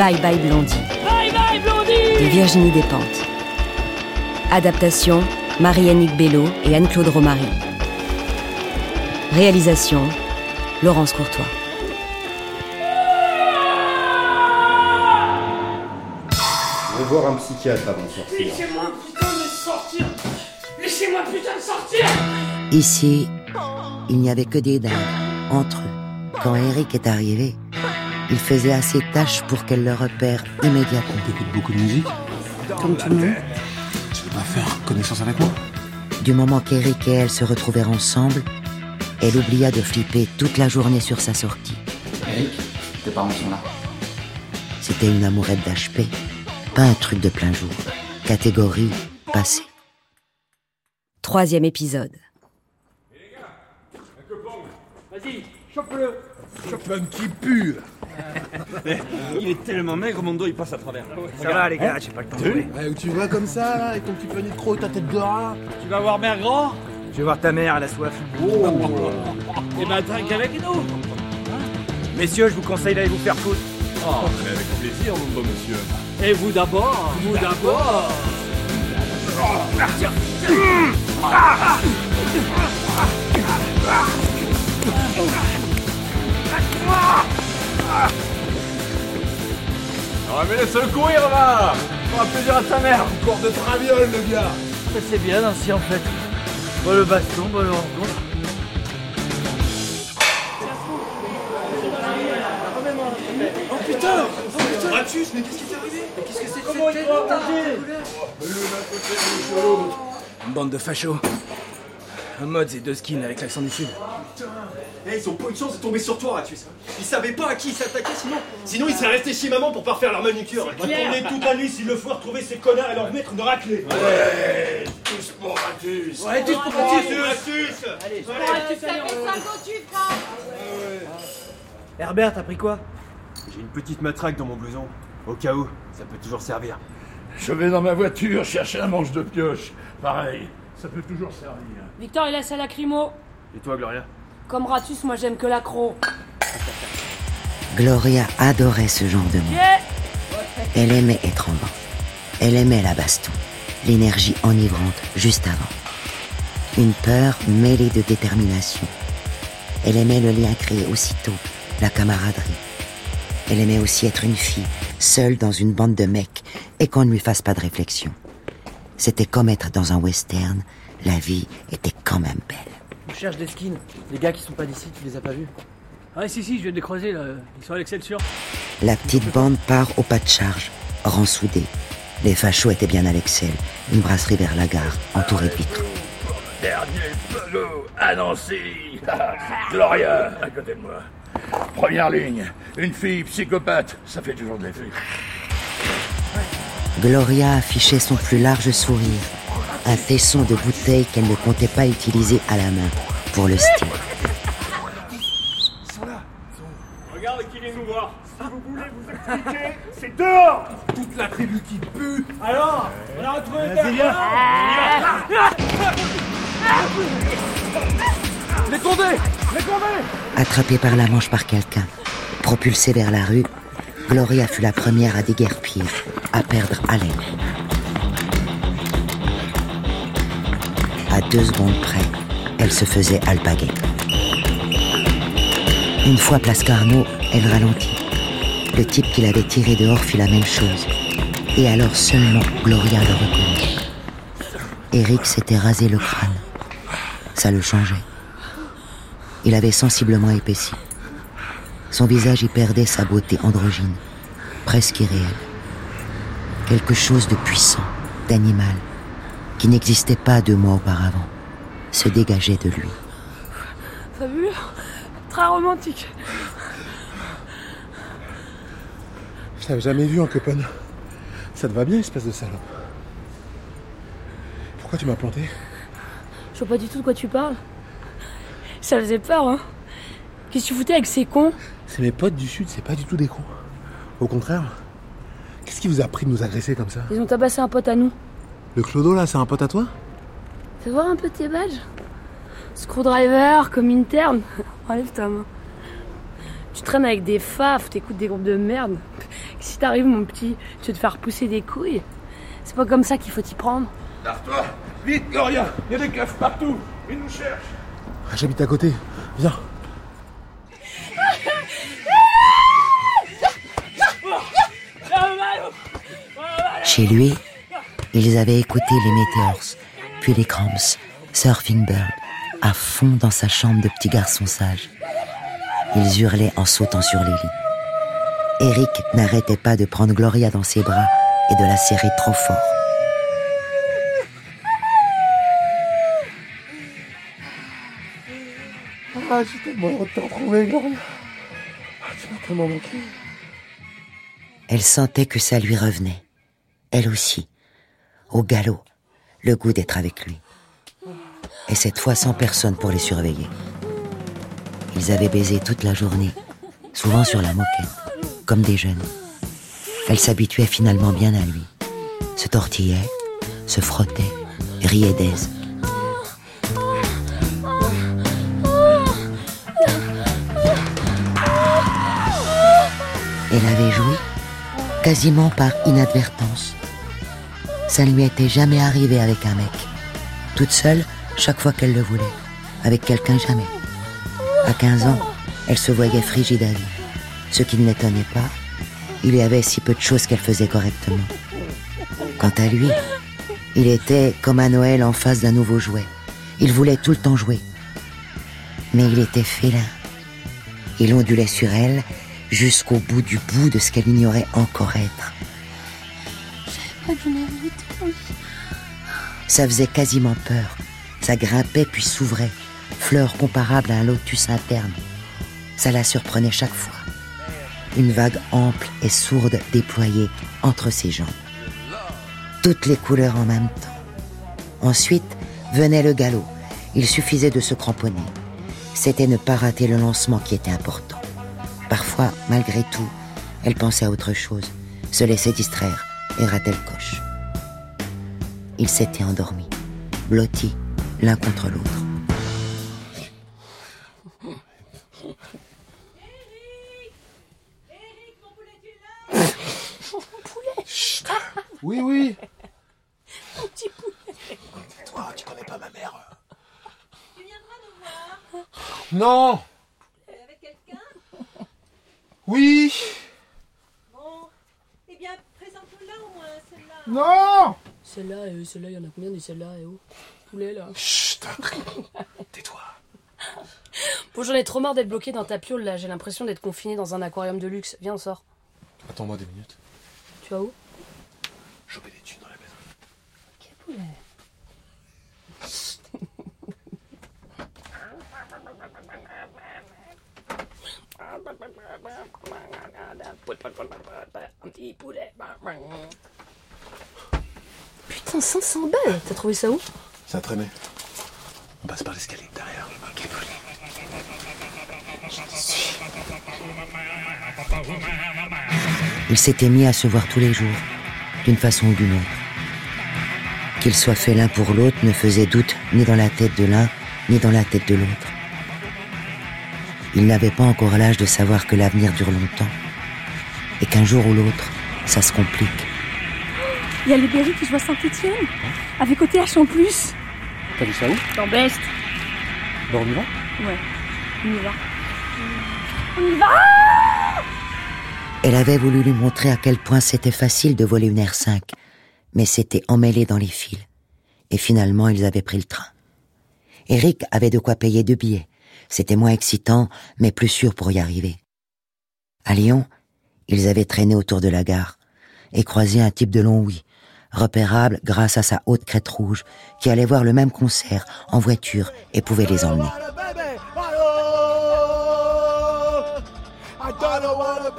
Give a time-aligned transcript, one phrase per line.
[0.00, 0.72] Bye Bye Blondie
[1.04, 3.20] Bye bye Blondie de Virginie Despentes.
[4.50, 5.22] Adaptation
[5.60, 7.44] Marie-Annick Bello et Anne-Claude Romary.
[9.32, 10.00] Réalisation
[10.82, 11.44] Laurence Courtois.
[16.30, 18.38] Je vais voir un psychiatre avant de sortir.
[18.38, 20.06] Laissez-moi putain de sortir
[20.80, 22.06] Laissez-moi putain de sortir
[22.72, 23.28] Ici,
[24.08, 24.92] il n'y avait que des dingues
[25.50, 26.40] entre eux.
[26.42, 27.54] Quand Eric est arrivé,
[28.30, 31.14] il faisait assez tâche pour qu'elle le repère immédiatement.
[31.26, 32.06] T'écoutes beaucoup de musique
[32.80, 33.34] Comme tout le monde.
[34.14, 35.48] Tu veux pas faire connaissance avec moi?
[36.22, 38.42] Du moment qu'Eric et elle se retrouvèrent ensemble,
[39.22, 41.76] elle oublia de flipper toute la journée sur sa sortie.
[42.28, 42.50] Eric,
[43.04, 43.58] tes parents sont là.
[44.80, 46.02] C'était une amourette d'HP,
[46.74, 47.70] pas un truc de plein jour.
[48.24, 48.90] Catégorie
[49.32, 49.62] passée.
[51.22, 52.12] Troisième épisode.
[55.10, 55.42] Vas-y,
[55.74, 56.14] chope-le
[56.68, 57.76] Chopin qui pue
[59.40, 61.04] Il est tellement maigre, mon dos il passe à travers.
[61.42, 62.68] Ça va les gars, j'ai pas le temps de jouer.
[62.76, 64.88] Ouais, où tu vois comme ça là, avec ton petit panier de crocs et ta
[64.88, 66.72] tête de rat Tu vas voir mère grand
[67.12, 68.12] Je vais voir ta mère, elle a soif.
[69.80, 70.82] Et ben trinque avec nous
[72.16, 73.60] Messieurs, je vous conseille d'aller vous faire foutre.
[74.06, 75.76] Oh, mais avec plaisir, mon beau monsieur.
[76.22, 78.10] Et vous d'abord Vous d'abord
[90.32, 91.74] Ah mais laisse-le courir là
[92.14, 94.50] On plaisir à ta mère Encore de traviole le gars
[95.08, 96.00] C'est bien ainsi en fait.
[96.84, 98.14] Bon le baston, bon le rencontre.
[103.70, 106.02] Oh putain Oh putain Ratus, mais qu'est-ce qui t'est arrivé?
[106.16, 107.08] Mais qu'est-ce que c'est que cette tête
[110.46, 111.18] Une bande de fachos.
[112.42, 113.88] Un mode et deux skins avec l'accent du sud.
[115.06, 116.66] Eh, ils ont pas eu de chance de tomber sur toi, Ratus.
[116.98, 118.36] Ils savaient pas à qui ils s'attaquaient sinon.
[118.66, 120.66] Sinon, ils seraient restés chez maman pour pas refaire leur manucure.
[120.76, 121.10] Clair.
[121.10, 123.86] Attendez toute la nuit s'il le faut retrouver ces connards et leur mettre une raclée.
[123.90, 126.22] Ouais, tous pour Ratus.
[126.22, 127.18] Ouais, tous pour Ratus.
[127.18, 127.84] Ratus.
[128.26, 128.78] Ratus.
[131.98, 132.78] Herbert, t'as pris quoi?
[133.52, 134.86] J'ai une petite matraque dans mon blouson.
[135.26, 136.78] Au cas où, ça peut toujours servir.
[137.38, 139.72] Je vais dans ma voiture chercher un manche de pioche.
[140.02, 141.84] Pareil, ça peut toujours servir.
[141.98, 143.12] Victor, il laisse à lacrymo.
[143.56, 144.04] Et toi, Gloria?
[144.50, 145.94] Comme Ratus, moi j'aime que l'accro.
[147.76, 149.52] Gloria adorait ce genre de monde.
[149.52, 149.78] Yeah
[150.74, 151.70] Elle aimait être en banc.
[152.40, 153.30] Elle aimait la baston,
[153.86, 155.70] l'énergie enivrante juste avant.
[156.78, 158.88] Une peur mêlée de détermination.
[159.86, 161.36] Elle aimait le lien créé aussitôt,
[161.80, 162.50] la camaraderie.
[163.52, 164.66] Elle aimait aussi être une fille,
[164.98, 166.42] seule dans une bande de mecs,
[166.80, 168.12] et qu'on ne lui fasse pas de réflexion.
[168.96, 170.64] C'était comme être dans un western,
[171.04, 172.79] la vie était quand même belle.
[173.10, 173.76] On cherche des skins.
[174.12, 175.46] Les gars qui sont pas d'ici, tu les as pas vus
[176.16, 177.22] Ah si si, je viens de les croiser là.
[177.58, 178.20] Ils sont à l'Excelsior.
[178.82, 180.70] La petite bande part au pas de charge,
[181.04, 181.62] rang soudé.
[182.22, 183.50] Les fachos étaient bien à l'Excel,
[183.92, 185.82] une brasserie vers la gare, entourée de vitres.
[186.62, 189.00] Dernier pelot à Nancy
[189.70, 191.02] Gloria, à côté de moi.
[191.74, 192.44] Première ligne,
[192.76, 194.88] une fille psychopathe, ça fait toujours de l'effet.
[197.00, 199.20] Gloria affichait son plus large sourire,
[199.86, 202.88] un tesson de bouteilles qu'elle ne comptait pas utiliser à la main,
[203.32, 203.88] pour le style.
[207.14, 208.12] Regarde qui vient nous voir.
[208.24, 213.32] Si vous voulez vous expliquer, c'est dehors Toute la tribu qui pue Alors On a
[213.32, 213.68] retrouvé
[218.70, 219.18] Les condés
[219.54, 220.04] Les condés
[220.36, 221.84] Attrapée par la manche par quelqu'un,
[222.42, 223.44] propulsée vers la rue,
[224.08, 225.84] Gloria fut la première à déguerpir,
[226.32, 227.10] à perdre haleine.
[231.30, 232.02] Deux secondes près,
[232.58, 233.68] elle se faisait alpaguer.
[236.04, 237.96] Une fois place Carnot, elle ralentit.
[238.76, 240.86] Le type qui l'avait tiré dehors fit la même chose.
[241.56, 243.78] Et alors seulement Gloria le reconnut.
[244.92, 246.34] Eric s'était rasé le crâne.
[247.34, 247.94] Ça le changeait.
[249.44, 250.72] Il avait sensiblement épaissi.
[251.92, 253.94] Son visage y perdait sa beauté androgyne,
[254.64, 255.24] presque irréelle.
[256.66, 257.84] Quelque chose de puissant,
[258.28, 258.74] d'animal,
[259.60, 261.26] qui n'existait pas deux mois auparavant,
[261.92, 262.88] se dégageait de lui.
[264.18, 264.48] Fabuleux.
[265.28, 266.08] Très romantique.
[269.60, 270.56] Je t'avais jamais vu en copain.
[271.54, 272.54] Ça te va bien, espèce de salope
[274.80, 275.50] Pourquoi tu m'as planté?
[276.54, 277.54] Je vois pas du tout de quoi tu parles.
[278.80, 279.58] Ça faisait peur, hein.
[280.50, 281.52] Qu'est-ce que tu foutais avec ces cons?
[281.86, 283.44] C'est mes potes du sud, c'est pas du tout des cons.
[284.20, 284.64] Au contraire.
[285.66, 287.02] Qu'est-ce qui vous a pris de nous agresser comme ça?
[287.10, 288.10] Ils ont tabassé un pote à nous.
[288.76, 289.86] Le clodo là, c'est un pote à toi?
[290.84, 291.80] Fais voir un peu tes badges.
[292.74, 294.40] Screwdriver, comme interne.
[294.88, 295.44] Enlève ta main.
[296.72, 298.96] Tu Tu traînes avec des faf, t'écoutes des groupes de merde.
[299.60, 302.00] Si t'arrives, mon petit, tu veux te faire pousser des couilles.
[302.64, 303.86] C'est pas comme ça qu'il faut t'y prendre.
[304.24, 304.64] Lave-toi
[305.04, 306.76] Vite, Gloria Il y a des keufs partout
[307.10, 307.60] Ils nous cherchent
[308.32, 308.90] Ah, J'habite à côté.
[309.38, 309.52] Viens.
[316.84, 317.34] Chez lui,
[318.14, 319.76] ils avaient écouté les Meteors,
[320.20, 320.98] puis les Cramps,
[321.32, 322.12] Surfing Bird,
[322.62, 324.90] à fond dans sa chambre de petit garçon sage.
[325.96, 328.70] Ils hurlaient en sautant sur les lits.
[328.72, 331.06] Eric n'arrêtait pas de prendre Gloria dans ses bras
[331.50, 332.56] et de la serrer trop fort.
[339.32, 340.96] Ah, heureux de te retrouver, Gloria.
[342.02, 342.98] Ah, tu m'as tellement manqué.
[344.68, 346.22] Elle sentait que ça lui revenait.
[346.90, 347.48] Elle aussi.
[348.32, 348.80] Au galop.
[349.42, 350.38] Le goût d'être avec lui.
[351.68, 353.48] Et cette fois sans personne pour les surveiller.
[354.96, 356.30] Ils avaient baisé toute la journée,
[356.92, 357.90] souvent sur la moquette,
[358.46, 359.02] comme des jeunes.
[360.08, 361.62] Elle s'habituait finalement bien à lui.
[362.36, 363.08] Se tortillait,
[363.66, 364.22] se frottait,
[364.82, 365.50] riait d'aise.
[373.52, 374.16] Elle avait joui
[375.02, 376.74] quasiment par inadvertance.
[377.90, 379.72] Ça ne lui était jamais arrivé avec un mec.
[380.54, 381.04] Toute seule,
[381.36, 382.22] chaque fois qu'elle le voulait.
[382.84, 383.66] Avec quelqu'un, jamais.
[384.64, 385.18] À 15 ans,
[385.66, 386.84] elle se voyait frigide à vie.
[387.50, 388.48] Ce qui ne l'étonnait pas,
[389.24, 391.18] il y avait si peu de choses qu'elle faisait correctement.
[392.38, 392.90] Quant à lui,
[393.74, 396.06] il était comme à Noël en face d'un nouveau jouet.
[396.60, 397.58] Il voulait tout le temps jouer.
[398.94, 399.88] Mais il était félin.
[401.00, 402.04] Il ondulait sur elle
[402.50, 405.32] jusqu'au bout du bout de ce qu'elle ignorait encore être.
[409.48, 410.76] Ça faisait quasiment peur.
[411.20, 412.50] Ça grimpait puis s'ouvrait,
[412.98, 414.92] fleur comparable à un lotus interne.
[415.76, 416.94] Ça la surprenait chaque fois.
[417.96, 420.28] Une vague ample et sourde déployée
[420.62, 421.26] entre ses jambes.
[422.62, 424.86] Toutes les couleurs en même temps.
[424.86, 425.36] Ensuite
[425.74, 426.44] venait le galop.
[426.94, 428.20] Il suffisait de se cramponner.
[428.94, 431.20] C'était ne pas rater le lancement qui était important.
[431.88, 433.08] Parfois, malgré tout,
[433.64, 434.70] elle pensait à autre chose,
[435.10, 436.09] se laissait distraire
[436.40, 437.20] et coche.
[438.78, 439.68] Ils s'étaient endormis,
[440.28, 440.74] blottis
[441.20, 441.90] l'un contre l'autre.
[451.82, 452.36] Oui, oui.
[453.56, 454.58] Mon petit poulet.
[455.06, 456.38] Toi, tu connais pas ma mère.
[457.36, 458.66] Tu viendras nous voir
[459.12, 459.60] Non.
[460.28, 461.00] Avec quelqu'un?
[462.46, 462.92] Oui.
[464.12, 464.50] Bon.
[465.08, 466.89] Eh bien, présente-la au moins, celle-là.
[467.06, 467.74] Non.
[468.02, 469.98] Celle-là, euh, celle-là, il y en a combien des celles-là, et oh
[470.50, 470.88] Poulet, là.
[470.94, 471.40] Chut,
[472.52, 472.80] tais-toi.
[474.34, 475.96] Bon, j'en ai trop marre d'être bloqué dans ta piole, là.
[475.96, 477.96] J'ai l'impression d'être confiné dans un aquarium de luxe.
[478.00, 478.42] Viens, on sort.
[479.08, 479.78] Attends-moi deux minutes.
[480.42, 480.72] Tu vas où?
[481.86, 482.74] Choper des thunes dans la maison.
[483.84, 483.98] Poulet
[494.62, 495.32] Un petit poulet.
[498.30, 499.80] Putain, 500 balles T'as trouvé ça où?
[500.28, 500.68] Ça traînait.
[501.82, 502.88] On passe par l'escalier derrière.
[503.10, 503.28] Ok,
[509.30, 510.68] Ils s'étaient mis à se voir tous les jours,
[511.44, 512.30] d'une façon ou d'une autre.
[513.80, 516.88] Qu'ils soient faits l'un pour l'autre ne faisait doute ni dans la tête de l'un,
[517.28, 518.28] ni dans la tête de l'autre.
[520.14, 522.70] Ils n'avaient pas encore l'âge de savoir que l'avenir dure longtemps,
[523.80, 524.70] et qu'un jour ou l'autre,
[525.06, 525.89] ça se complique.
[527.10, 528.46] Il y a les Berry qui jouent à Saint-Etienne,
[529.00, 530.14] avec OTH en plus.
[530.78, 531.36] T'as vu ça où?
[531.36, 531.80] Dans Best.
[532.92, 533.76] Dans le Ouais,
[534.44, 534.70] on y va.
[536.16, 537.42] On y va
[538.44, 541.60] Elle avait voulu lui montrer à quel point c'était facile de voler une R5,
[542.34, 543.80] mais c'était emmêlé dans les fils.
[544.52, 545.86] Et finalement, ils avaient pris le train.
[546.86, 548.46] Eric avait de quoi payer deux billets.
[548.88, 549.88] C'était moins excitant,
[550.20, 551.34] mais plus sûr pour y arriver.
[552.44, 552.86] À Lyon,
[553.48, 554.96] ils avaient traîné autour de la gare
[555.52, 556.84] et croisé un type de long oui,
[557.32, 559.44] repérable grâce à sa haute crête rouge,
[559.80, 562.88] qui allait voir le même concert en voiture et pouvait les emmener.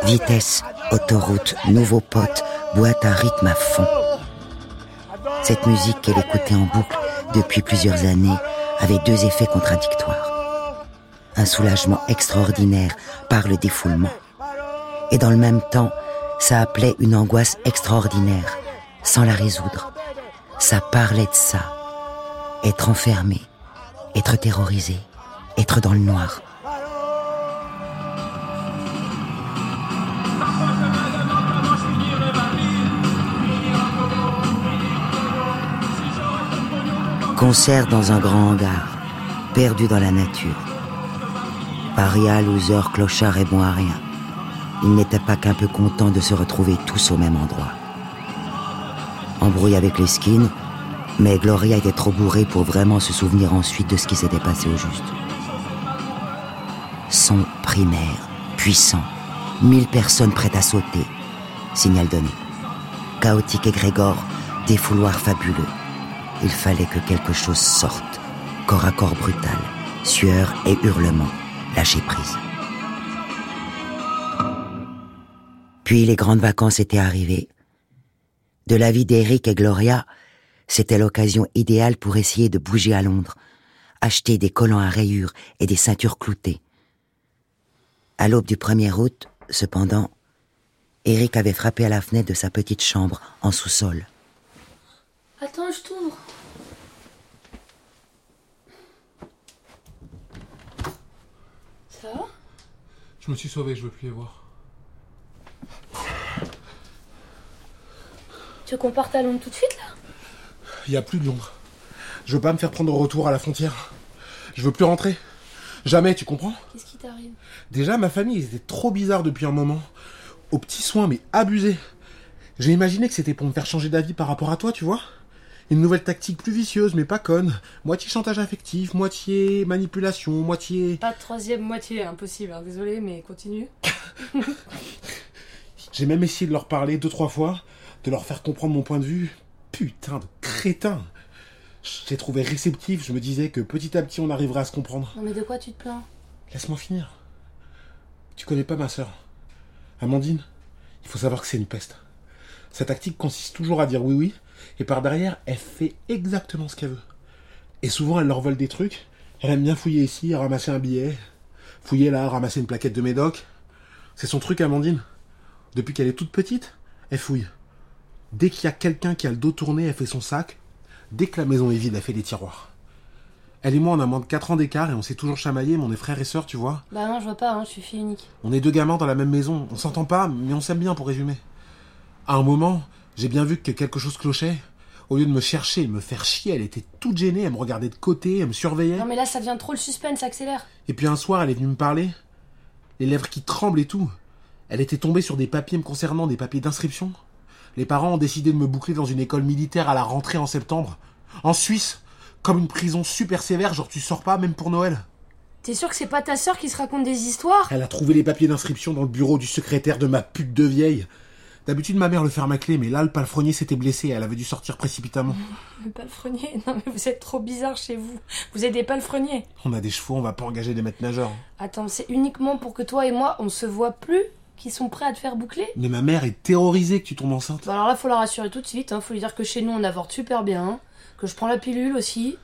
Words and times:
Vitesse, 0.04 0.64
autoroute, 0.92 1.56
nouveau 1.68 2.00
pote, 2.00 2.44
boîte 2.76 3.04
à 3.04 3.12
rythme 3.12 3.48
à 3.48 3.56
fond. 3.56 3.88
Cette 5.44 5.66
musique 5.66 6.02
qu'elle 6.02 6.20
écoutait 6.20 6.56
en 6.56 6.68
boucle 6.74 6.98
depuis 7.34 7.62
plusieurs 7.62 8.06
années 8.06 8.38
avait 8.80 9.00
deux 9.06 9.26
effets 9.26 9.48
contradictoires. 9.48 10.86
Un 11.36 11.46
soulagement 11.46 12.00
extraordinaire 12.08 12.96
par 13.30 13.48
le 13.48 13.58
défoulement. 13.58 14.10
Et 15.12 15.18
dans 15.18 15.30
le 15.30 15.38
même 15.38 15.62
temps, 15.72 15.92
ça 16.40 16.62
appelait 16.62 16.96
une 17.00 17.16
angoisse 17.16 17.58
extraordinaire, 17.66 18.58
sans 19.04 19.24
la 19.24 19.34
résoudre. 19.34 19.92
Ça 20.60 20.80
parlait 20.80 21.26
de 21.26 21.34
ça. 21.34 21.60
Être 22.64 22.90
enfermé, 22.90 23.42
être 24.16 24.36
terrorisé, 24.36 24.98
être 25.58 25.82
dans 25.82 25.94
le 25.94 26.00
noir. 26.00 26.42
Concert 37.36 37.88
dans 37.88 38.12
un 38.12 38.20
grand 38.20 38.52
hangar, 38.52 38.88
perdu 39.56 39.88
dans 39.88 40.00
la 40.00 40.12
nature. 40.12 40.56
Paria, 41.96 42.40
loser, 42.44 42.82
clochard 42.94 43.40
et 43.40 43.46
bon 43.46 43.62
à 43.62 43.72
rien. 43.72 44.00
Il 44.84 44.94
n'était 44.94 45.20
pas 45.20 45.36
qu'un 45.36 45.56
peu 45.56 45.68
contents 45.68 46.12
de 46.12 46.20
se 46.20 46.36
retrouver 46.36 46.78
tous 46.86 47.10
au 47.10 47.18
même 47.18 47.36
endroit. 47.36 47.81
Embrouille 49.42 49.76
avec 49.76 49.98
les 49.98 50.08
skins, 50.08 50.50
mais 51.20 51.38
Gloria 51.38 51.78
était 51.78 51.92
trop 51.92 52.12
bourrée 52.12 52.46
pour 52.46 52.64
vraiment 52.64 53.00
se 53.00 53.12
souvenir 53.12 53.54
ensuite 53.54 53.90
de 53.90 53.98
ce 53.98 54.08
qui 54.08 54.16
s'était 54.16 54.40
passé 54.40 54.70
au 54.70 54.78
juste. 54.78 55.04
Son 57.10 57.40
primaire, 57.64 58.30
puissant, 58.56 59.04
mille 59.62 59.88
personnes 59.88 60.32
prêtes 60.32 60.56
à 60.56 60.62
sauter. 60.62 61.06
Signal 61.74 62.08
donné. 62.08 62.30
Chaotique 63.20 63.68
et 63.68 63.72
Grégor, 63.72 64.18
défouloir 64.68 65.20
fabuleux. 65.20 65.68
Il 66.44 66.50
fallait 66.50 66.86
que 66.86 67.00
quelque 67.00 67.34
chose 67.34 67.58
sorte. 67.58 68.20
Corps 68.68 68.86
à 68.86 68.92
corps 68.92 69.16
brutal, 69.16 69.58
sueur 70.04 70.54
et 70.66 70.78
hurlements, 70.84 71.32
lâcher 71.76 72.02
prise. 72.02 72.38
Puis 75.84 76.06
les 76.06 76.16
grandes 76.16 76.40
vacances 76.40 76.80
étaient 76.80 77.00
arrivées. 77.00 77.50
De 78.68 78.76
la 78.76 78.92
vie 78.92 79.06
d'Eric 79.06 79.48
et 79.48 79.56
Gloria, 79.56 80.06
c'était 80.68 80.98
l'occasion 80.98 81.48
idéale 81.56 81.98
pour 81.98 82.18
essayer 82.18 82.48
de 82.48 82.58
bouger 82.58 82.94
à 82.94 83.02
Londres, 83.02 83.36
acheter 84.00 84.38
des 84.38 84.50
collants 84.50 84.80
à 84.80 84.90
rayures 84.90 85.34
et 85.60 85.66
des 85.66 85.76
ceintures 85.76 86.18
cloutées. 86.18 86.62
À 88.18 88.28
l'aube 88.28 88.46
du 88.46 88.56
1er 88.56 88.92
août, 88.92 89.28
cependant, 89.50 90.12
Eric 91.06 91.36
avait 91.36 91.54
frappé 91.54 91.86
à 91.86 91.90
la 91.90 92.02
fenêtre 92.02 92.30
de 92.30 92.34
sa 92.34 92.50
petite 92.50 92.84
chambre 92.84 93.22
en 93.42 93.52
sous-sol. 93.52 94.06
Attends, 95.42 95.72
je 95.72 95.82
t'ouvre. 95.82 96.18
Ça 101.90 102.14
va? 102.14 102.28
Je 103.20 103.32
me 103.32 103.36
suis 103.36 103.50
sauvé, 103.50 103.76
je 103.76 103.82
veux 103.84 103.90
plus 103.90 104.06
les 104.06 104.12
voir. 104.12 104.41
Tu 108.72 108.76
veux 108.76 108.80
qu'on 108.84 108.92
parte 108.92 109.14
à 109.16 109.22
Londres 109.22 109.42
tout 109.44 109.50
de 109.50 109.56
suite 109.56 109.76
là? 109.80 109.94
Il 110.88 110.94
y 110.94 110.96
a 110.96 111.02
plus 111.02 111.20
de 111.20 111.26
Londres. 111.26 111.52
Je 112.26 112.36
veux 112.36 112.40
pas 112.40 112.54
me 112.54 112.58
faire 112.58 112.72
prendre 112.72 112.94
au 112.94 112.98
retour 112.98 113.28
à 113.28 113.32
la 113.32 113.38
frontière. 113.38 113.92
Je 114.56 114.62
veux 114.62 114.72
plus 114.72 114.86
rentrer. 114.86 115.18
Jamais, 115.84 116.16
tu 116.16 116.24
comprends? 116.24 116.54
Qu'est-ce 116.72 116.86
qui 116.86 116.96
t'arrive? 116.96 117.32
Déjà, 117.72 117.98
ma 117.98 118.10
famille 118.10 118.38
était 118.42 118.60
trop 118.60 118.90
bizarre 118.90 119.24
depuis 119.24 119.46
un 119.46 119.52
moment. 119.52 119.82
Aux 120.52 120.58
petits 120.58 120.84
soins, 120.84 121.08
mais 121.08 121.20
abusés. 121.34 121.76
J'ai 122.60 122.72
imaginé 122.72 123.10
que 123.10 123.14
c'était 123.14 123.34
pour 123.34 123.46
me 123.46 123.52
faire 123.52 123.66
changer 123.66 123.90
d'avis 123.90 124.14
par 124.14 124.28
rapport 124.28 124.52
à 124.52 124.56
toi, 124.56 124.72
tu 124.72 124.86
vois? 124.86 125.02
Une 125.70 125.82
nouvelle 125.82 126.06
tactique 126.06 126.38
plus 126.42 126.54
vicieuse, 126.54 126.94
mais 126.94 127.04
pas 127.04 127.20
conne. 127.20 127.60
Moitié 127.84 128.10
chantage 128.10 128.40
affectif, 128.40 128.94
moitié 128.94 129.66
manipulation, 129.66 130.32
moitié... 130.32 130.96
Pas 130.96 131.12
de 131.12 131.20
troisième 131.20 131.60
moitié, 131.62 132.04
impossible. 132.04 132.54
hein, 132.54 132.62
Désolé, 132.64 133.02
mais 133.02 133.22
continue. 133.28 133.68
J'ai 135.92 136.06
même 136.06 136.24
essayé 136.24 136.48
de 136.48 136.54
leur 136.54 136.70
parler 136.70 136.98
deux, 136.98 137.10
trois 137.10 137.28
fois, 137.28 137.62
de 138.04 138.12
leur 138.12 138.26
faire 138.26 138.44
comprendre 138.44 138.74
mon 138.74 138.82
point 138.82 139.00
de 139.00 139.06
vue. 139.06 139.36
Putain 139.72 140.20
de 140.20 140.26
crétin 140.42 141.06
Je 141.84 142.10
les 142.10 142.18
trouvais 142.18 142.42
réceptifs, 142.42 143.06
je 143.06 143.14
me 143.14 143.20
disais 143.20 143.50
que 143.50 143.62
petit 143.62 143.98
à 143.98 144.04
petit 144.04 144.20
on 144.20 144.30
arriverait 144.30 144.62
à 144.62 144.66
se 144.66 144.72
comprendre. 144.72 145.14
Non 145.16 145.24
mais 145.24 145.34
de 145.34 145.42
quoi 145.42 145.58
tu 145.58 145.72
te 145.72 145.82
plains? 145.82 146.04
Laisse-moi 146.54 146.78
finir. 146.78 147.14
Tu 148.36 148.46
connais 148.46 148.64
pas 148.64 148.76
ma 148.76 148.90
sœur. 148.90 149.10
Amandine, 150.02 150.44
il 151.04 151.10
faut 151.10 151.20
savoir 151.20 151.42
que 151.42 151.48
c'est 151.48 151.58
une 151.58 151.66
peste. 151.66 151.98
Sa 152.72 152.86
tactique 152.86 153.18
consiste 153.18 153.56
toujours 153.56 153.82
à 153.82 153.86
dire 153.86 154.04
oui 154.04 154.16
oui, 154.16 154.34
et 154.80 154.84
par 154.84 155.02
derrière, 155.02 155.38
elle 155.46 155.58
fait 155.58 155.94
exactement 156.10 156.68
ce 156.68 156.76
qu'elle 156.76 156.90
veut. 156.90 157.00
Et 157.82 157.90
souvent, 157.90 158.20
elle 158.20 158.28
leur 158.28 158.42
vole 158.42 158.58
des 158.58 158.68
trucs. 158.68 159.06
Elle 159.42 159.52
aime 159.52 159.64
bien 159.64 159.76
fouiller 159.76 160.04
ici, 160.04 160.36
ramasser 160.36 160.72
un 160.72 160.80
billet. 160.80 161.18
Fouiller 161.84 162.12
là, 162.12 162.30
ramasser 162.30 162.60
une 162.60 162.68
plaquette 162.68 162.94
de 162.94 163.02
médoc. 163.02 163.46
C'est 164.16 164.28
son 164.28 164.40
truc, 164.40 164.62
Amandine. 164.62 165.02
Depuis 165.76 165.94
qu'elle 165.94 166.08
est 166.08 166.14
toute 166.14 166.32
petite, 166.32 166.76
elle 167.10 167.18
fouille. 167.18 167.48
Dès 168.34 168.50
qu'il 168.50 168.66
y 168.66 168.68
a 168.68 168.72
quelqu'un 168.72 169.16
qui 169.16 169.28
a 169.28 169.30
le 169.30 169.36
dos 169.36 169.52
tourné, 169.52 169.86
elle 169.86 169.94
fait 169.94 170.06
son 170.06 170.22
sac. 170.22 170.58
Dès 171.12 171.28
que 171.28 171.42
la 171.42 171.46
maison 171.46 171.72
est 171.72 171.76
vide, 171.76 171.96
elle 171.96 172.02
fait 172.02 172.14
les 172.14 172.24
tiroirs. 172.24 172.70
Elle 173.64 173.76
et 173.76 173.80
moi, 173.80 173.96
on 173.96 174.00
a 174.00 174.06
moins 174.06 174.20
de 174.20 174.26
4 174.26 174.52
ans 174.52 174.56
d'écart 174.56 174.90
et 174.90 174.94
on 174.94 175.02
s'est 175.02 175.16
toujours 175.16 175.38
chamaillé, 175.38 175.78
mais 175.78 175.84
on 175.84 175.92
est 175.92 175.98
frères 175.98 176.20
et 176.20 176.24
sœurs, 176.24 176.46
tu 176.46 176.58
vois. 176.58 176.84
Bah 176.92 177.08
non, 177.08 177.20
je 177.20 177.26
vois 177.26 177.38
pas, 177.38 177.54
hein, 177.54 177.64
je 177.64 177.70
suis 177.70 177.82
fille 177.82 178.00
unique. 178.00 178.28
On 178.44 178.54
est 178.54 178.62
deux 178.62 178.72
gamins 178.72 178.98
dans 178.98 179.06
la 179.06 179.14
même 179.14 179.30
maison. 179.30 179.68
On 179.72 179.76
s'entend 179.76 180.06
pas, 180.06 180.28
mais 180.28 180.54
on 180.54 180.62
s'aime 180.62 180.80
bien 180.80 180.96
pour 180.96 181.08
résumer. 181.08 181.38
À 182.26 182.36
un 182.36 182.44
moment, 182.44 182.82
j'ai 183.18 183.28
bien 183.28 183.44
vu 183.44 183.58
que 183.58 183.72
quelque 183.72 184.00
chose 184.00 184.18
clochait. 184.18 184.58
Au 185.10 185.18
lieu 185.18 185.26
de 185.26 185.32
me 185.32 185.42
chercher, 185.42 185.86
de 185.86 185.92
me 185.92 186.00
faire 186.00 186.24
chier, 186.24 186.56
elle 186.56 186.62
était 186.62 186.86
toute 187.02 187.18
gênée, 187.18 187.42
elle 187.42 187.52
me 187.52 187.58
regardait 187.58 187.90
de 187.90 187.96
côté, 187.96 188.40
elle 188.40 188.48
me 188.48 188.54
surveillait. 188.54 188.98
Non 188.98 189.06
mais 189.06 189.18
là, 189.18 189.26
ça 189.26 189.40
devient 189.40 189.58
trop 189.60 189.74
le 189.74 189.78
suspense, 189.78 190.22
ça 190.22 190.28
accélère. 190.28 190.66
Et 190.88 190.94
puis 190.94 191.06
un 191.06 191.18
soir, 191.18 191.44
elle 191.44 191.50
est 191.50 191.56
venue 191.56 191.68
me 191.68 191.76
parler. 191.76 192.10
Les 193.00 193.06
lèvres 193.06 193.30
qui 193.30 193.42
tremblent 193.42 193.82
et 193.82 193.86
tout. 193.86 194.10
Elle 194.70 194.80
était 194.80 194.98
tombée 194.98 195.22
sur 195.22 195.36
des 195.36 195.48
papiers 195.48 195.78
me 195.78 195.84
concernant, 195.84 196.28
des 196.28 196.38
papiers 196.38 196.62
d'inscription. 196.62 197.12
Les 197.78 197.86
parents 197.86 198.14
ont 198.14 198.18
décidé 198.18 198.52
de 198.52 198.58
me 198.58 198.68
boucler 198.68 198.94
dans 198.94 199.06
une 199.06 199.20
école 199.20 199.44
militaire 199.44 199.90
à 199.90 199.94
la 199.94 200.04
rentrée 200.04 200.38
en 200.38 200.46
septembre. 200.46 200.98
En 201.44 201.54
Suisse, 201.54 202.02
comme 202.42 202.60
une 202.60 202.68
prison 202.68 203.04
super 203.04 203.42
sévère, 203.42 203.74
genre 203.74 203.88
tu 203.88 204.00
sors 204.00 204.22
pas 204.24 204.38
même 204.38 204.54
pour 204.54 204.70
Noël. 204.70 205.06
T'es 205.64 205.76
sûr 205.76 205.90
que 205.90 205.96
c'est 205.96 206.08
pas 206.08 206.22
ta 206.22 206.36
sœur 206.38 206.58
qui 206.58 206.70
se 206.70 206.78
raconte 206.78 207.04
des 207.04 207.12
histoires? 207.28 207.68
Elle 207.72 207.84
a 207.84 207.88
trouvé 207.88 208.14
les 208.14 208.24
papiers 208.24 208.48
d'inscription 208.48 208.94
dans 208.94 209.04
le 209.04 209.08
bureau 209.08 209.38
du 209.38 209.46
secrétaire 209.46 210.00
de 210.00 210.08
ma 210.08 210.24
pute 210.24 210.54
de 210.54 210.64
vieille. 210.64 211.06
D'habitude, 211.68 211.96
ma 211.96 212.10
mère 212.10 212.24
le 212.24 212.30
ferme 212.30 212.52
à 212.52 212.58
clé, 212.58 212.80
mais 212.80 212.90
là, 212.90 213.04
le 213.04 213.12
palefrenier 213.12 213.54
s'était 213.54 213.76
blessé, 213.76 214.10
elle 214.10 214.24
avait 214.24 214.36
dû 214.36 214.44
sortir 214.44 214.78
précipitamment. 214.78 215.36
Le 215.86 215.92
palefrenier? 215.92 216.62
Non 216.66 216.76
mais 216.76 216.92
vous 216.92 217.08
êtes 217.08 217.20
trop 217.20 217.40
bizarre 217.40 217.78
chez 217.78 217.96
vous. 217.96 218.20
Vous 218.54 218.66
êtes 218.66 218.74
des 218.74 218.84
palefreniers. 218.84 219.46
On 219.66 219.74
a 219.74 219.82
des 219.82 219.92
chevaux, 219.92 220.16
on 220.16 220.22
va 220.22 220.34
pas 220.34 220.46
engager 220.46 220.74
des 220.74 220.82
maîtres 220.82 221.02
nageurs. 221.02 221.32
Attends, 221.60 221.88
c'est 221.88 222.08
uniquement 222.10 222.58
pour 222.58 222.74
que 222.74 222.82
toi 222.82 223.06
et 223.06 223.12
moi, 223.12 223.36
on 223.40 223.50
se 223.50 223.68
voit 223.68 223.92
plus? 223.92 224.24
Qu'ils 224.62 224.72
sont 224.72 224.90
prêts 224.90 225.06
à 225.06 225.14
te 225.14 225.18
faire 225.18 225.36
boucler 225.36 225.68
Mais 225.76 225.90
ma 225.90 226.02
mère 226.02 226.24
est 226.24 226.42
terrorisée 226.44 227.02
que 227.02 227.08
tu 227.08 227.16
tombes 227.16 227.34
enceinte. 227.34 227.64
Bah 227.66 227.74
alors 227.74 227.88
là, 227.88 227.96
faut 227.96 228.08
la 228.08 228.18
rassurer 228.18 228.50
tout 228.50 228.62
de 228.62 228.68
suite. 228.68 228.92
Hein. 228.92 229.02
Faut 229.02 229.14
lui 229.14 229.20
dire 229.20 229.34
que 229.34 229.44
chez 229.44 229.62
nous, 229.62 229.72
on 229.72 229.84
avorte 229.84 230.12
super 230.12 230.44
bien. 230.44 230.80
Que 231.18 231.28
je 231.28 231.36
prends 231.36 231.48
la 231.48 231.58
pilule 231.58 231.96
aussi. 231.96 232.38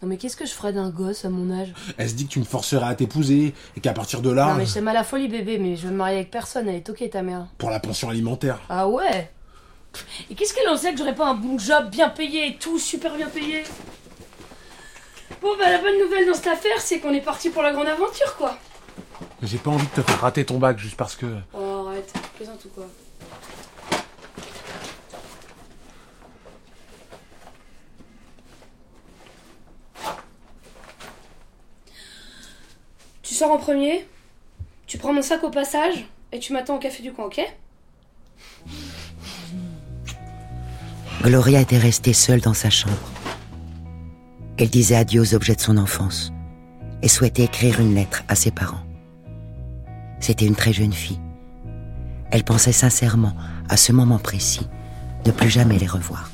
Non 0.00 0.08
mais 0.08 0.16
qu'est-ce 0.16 0.36
que 0.36 0.46
je 0.46 0.52
ferais 0.52 0.72
d'un 0.72 0.90
gosse 0.90 1.24
à 1.24 1.30
mon 1.30 1.50
âge? 1.50 1.74
Elle 1.96 2.08
se 2.08 2.14
dit 2.14 2.26
que 2.26 2.30
tu 2.32 2.38
me 2.38 2.44
forcerais 2.44 2.86
à 2.86 2.94
t'épouser, 2.94 3.52
et 3.76 3.80
qu'à 3.80 3.92
partir 3.92 4.22
de 4.22 4.30
là, 4.30 4.46
Non 4.48 4.54
mais 4.54 4.64
je 4.66 4.74
t'aime 4.74 4.86
à 4.88 4.92
la 4.92 5.02
folie 5.02 5.26
bébé, 5.26 5.58
mais 5.58 5.74
je 5.74 5.86
veux 5.88 5.92
me 5.92 5.96
marier 5.96 6.16
avec 6.18 6.30
personne, 6.30 6.68
elle 6.68 6.76
est 6.76 6.86
toquée 6.86 7.10
ta 7.10 7.22
mère. 7.22 7.46
pour 7.58 7.70
la 7.70 7.80
pension 7.80 8.08
alimentaire. 8.08 8.60
Ah 8.68 8.86
ouais? 8.88 9.32
Et 10.30 10.34
qu'est-ce 10.36 10.54
qu'elle 10.54 10.68
en 10.68 10.76
sait 10.76 10.92
que 10.92 10.98
j'aurais 10.98 11.16
pas 11.16 11.26
un 11.26 11.34
bon 11.34 11.58
job 11.58 11.90
bien 11.90 12.10
payé 12.10 12.46
et 12.46 12.56
tout, 12.56 12.78
super 12.78 13.16
bien 13.16 13.26
payé? 13.26 13.64
Bon 15.42 15.56
bah 15.58 15.68
la 15.70 15.78
bonne 15.78 15.98
nouvelle 15.98 16.26
dans 16.28 16.34
cette 16.34 16.46
affaire, 16.46 16.78
c'est 16.80 17.00
qu'on 17.00 17.12
est 17.12 17.20
parti 17.20 17.50
pour 17.50 17.62
la 17.62 17.72
grande 17.72 17.88
aventure 17.88 18.36
quoi. 18.36 18.56
Mais 19.40 19.46
j'ai 19.48 19.58
pas 19.58 19.70
envie 19.70 19.86
de 19.86 19.92
te 19.92 20.02
faire 20.02 20.20
rater 20.20 20.44
ton 20.44 20.58
bac 20.58 20.78
juste 20.78 20.96
parce 20.96 21.14
que. 21.14 21.26
Oh 21.54 21.86
arrête, 21.88 22.12
plaisante 22.36 22.64
ou 22.64 22.68
quoi? 22.68 22.86
Tu 33.22 33.34
sors 33.34 33.52
en 33.52 33.58
premier, 33.58 34.08
tu 34.86 34.98
prends 34.98 35.12
mon 35.12 35.22
sac 35.22 35.44
au 35.44 35.50
passage 35.50 36.06
et 36.32 36.40
tu 36.40 36.52
m'attends 36.52 36.76
au 36.76 36.78
café 36.80 37.02
du 37.02 37.12
coin, 37.12 37.26
ok? 37.26 37.40
Gloria 41.22 41.60
était 41.60 41.78
restée 41.78 42.14
seule 42.14 42.40
dans 42.40 42.54
sa 42.54 42.70
chambre. 42.70 42.96
Elle 44.56 44.70
disait 44.70 44.96
adieu 44.96 45.20
aux 45.20 45.34
objets 45.34 45.54
de 45.54 45.60
son 45.60 45.76
enfance 45.76 46.32
et 47.02 47.08
souhaitait 47.08 47.44
écrire 47.44 47.80
une 47.80 47.94
lettre 47.94 48.24
à 48.28 48.34
ses 48.34 48.50
parents. 48.50 48.87
C'était 50.20 50.46
une 50.46 50.56
très 50.56 50.72
jeune 50.72 50.92
fille. 50.92 51.20
Elle 52.30 52.44
pensait 52.44 52.72
sincèrement, 52.72 53.34
à 53.68 53.76
ce 53.76 53.92
moment 53.92 54.18
précis, 54.18 54.66
ne 55.24 55.30
plus 55.30 55.50
jamais 55.50 55.78
les 55.78 55.86
revoir. 55.86 56.30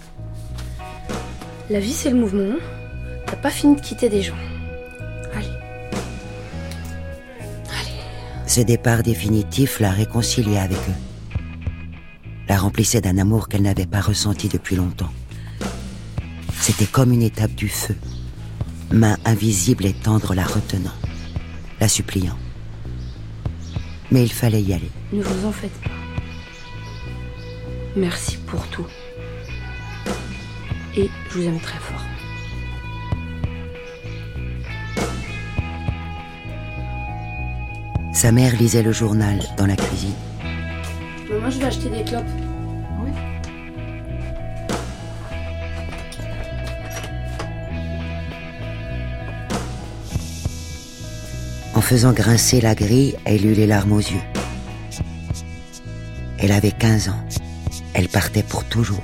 La 1.71 1.81
vie 1.81 1.93
c'est 1.93 2.11
le 2.11 2.17
mouvement. 2.17 2.57
T'as 3.27 3.37
pas 3.37 3.51
fini 3.51 3.77
de 3.77 3.81
quitter 3.81 4.09
des 4.09 4.23
gens. 4.23 4.37
Allez. 5.35 5.49
Ce 8.47 8.61
départ 8.61 9.03
définitif 9.03 9.81
la 9.81 9.91
réconciliait 9.91 10.59
avec 10.59 10.79
eux. 10.79 11.63
La 12.49 12.59
remplissait 12.59 13.01
d'un 13.01 13.17
amour 13.17 13.49
qu'elle 13.49 13.63
n'avait 13.63 13.87
pas 13.87 14.01
ressenti 14.01 14.49
depuis 14.49 14.77
longtemps. 14.77 15.11
C'était 16.61 16.87
comme 16.87 17.13
une 17.13 17.23
étape 17.23 17.55
du 17.55 17.69
feu. 17.69 17.97
Main 18.91 19.17
invisible 19.25 19.87
et 19.87 19.95
tendre 19.95 20.35
la 20.35 20.45
retenant, 20.45 20.93
la 21.81 21.89
suppliant. 21.89 22.37
Mais 24.15 24.23
il 24.23 24.33
fallait 24.33 24.63
y 24.63 24.73
aller. 24.73 24.93
Ne 25.13 25.25
vous 25.25 25.45
en 25.45 25.51
faites 25.51 25.77
pas. 25.83 25.91
Merci 27.97 28.37
pour 28.47 28.65
tout. 28.69 28.87
Et 30.97 31.11
je 31.29 31.37
vous 31.37 31.45
aime 31.49 31.59
très 31.59 31.81
fort. 31.81 32.05
Sa 38.13 38.31
mère 38.31 38.55
lisait 38.55 38.85
le 38.85 38.93
journal 38.93 39.41
dans 39.57 39.67
la 39.67 39.75
cuisine. 39.75 40.15
Maman, 41.29 41.51
je 41.51 41.59
vais 41.59 41.65
acheter 41.65 41.89
des 41.89 42.05
clopes. 42.05 42.44
Faisant 51.85 52.15
grincer 52.15 52.63
la 52.63 52.75
grille, 52.75 53.15
elle 53.27 53.45
eut 53.45 53.53
les 53.53 53.67
larmes 53.67 53.93
aux 53.93 53.99
yeux. 53.99 54.23
Elle 56.39 56.51
avait 56.51 56.73
15 56.73 57.11
ans. 57.11 57.25
Elle 57.93 58.09
partait 58.09 58.43
pour 58.43 58.65
toujours. 58.65 59.03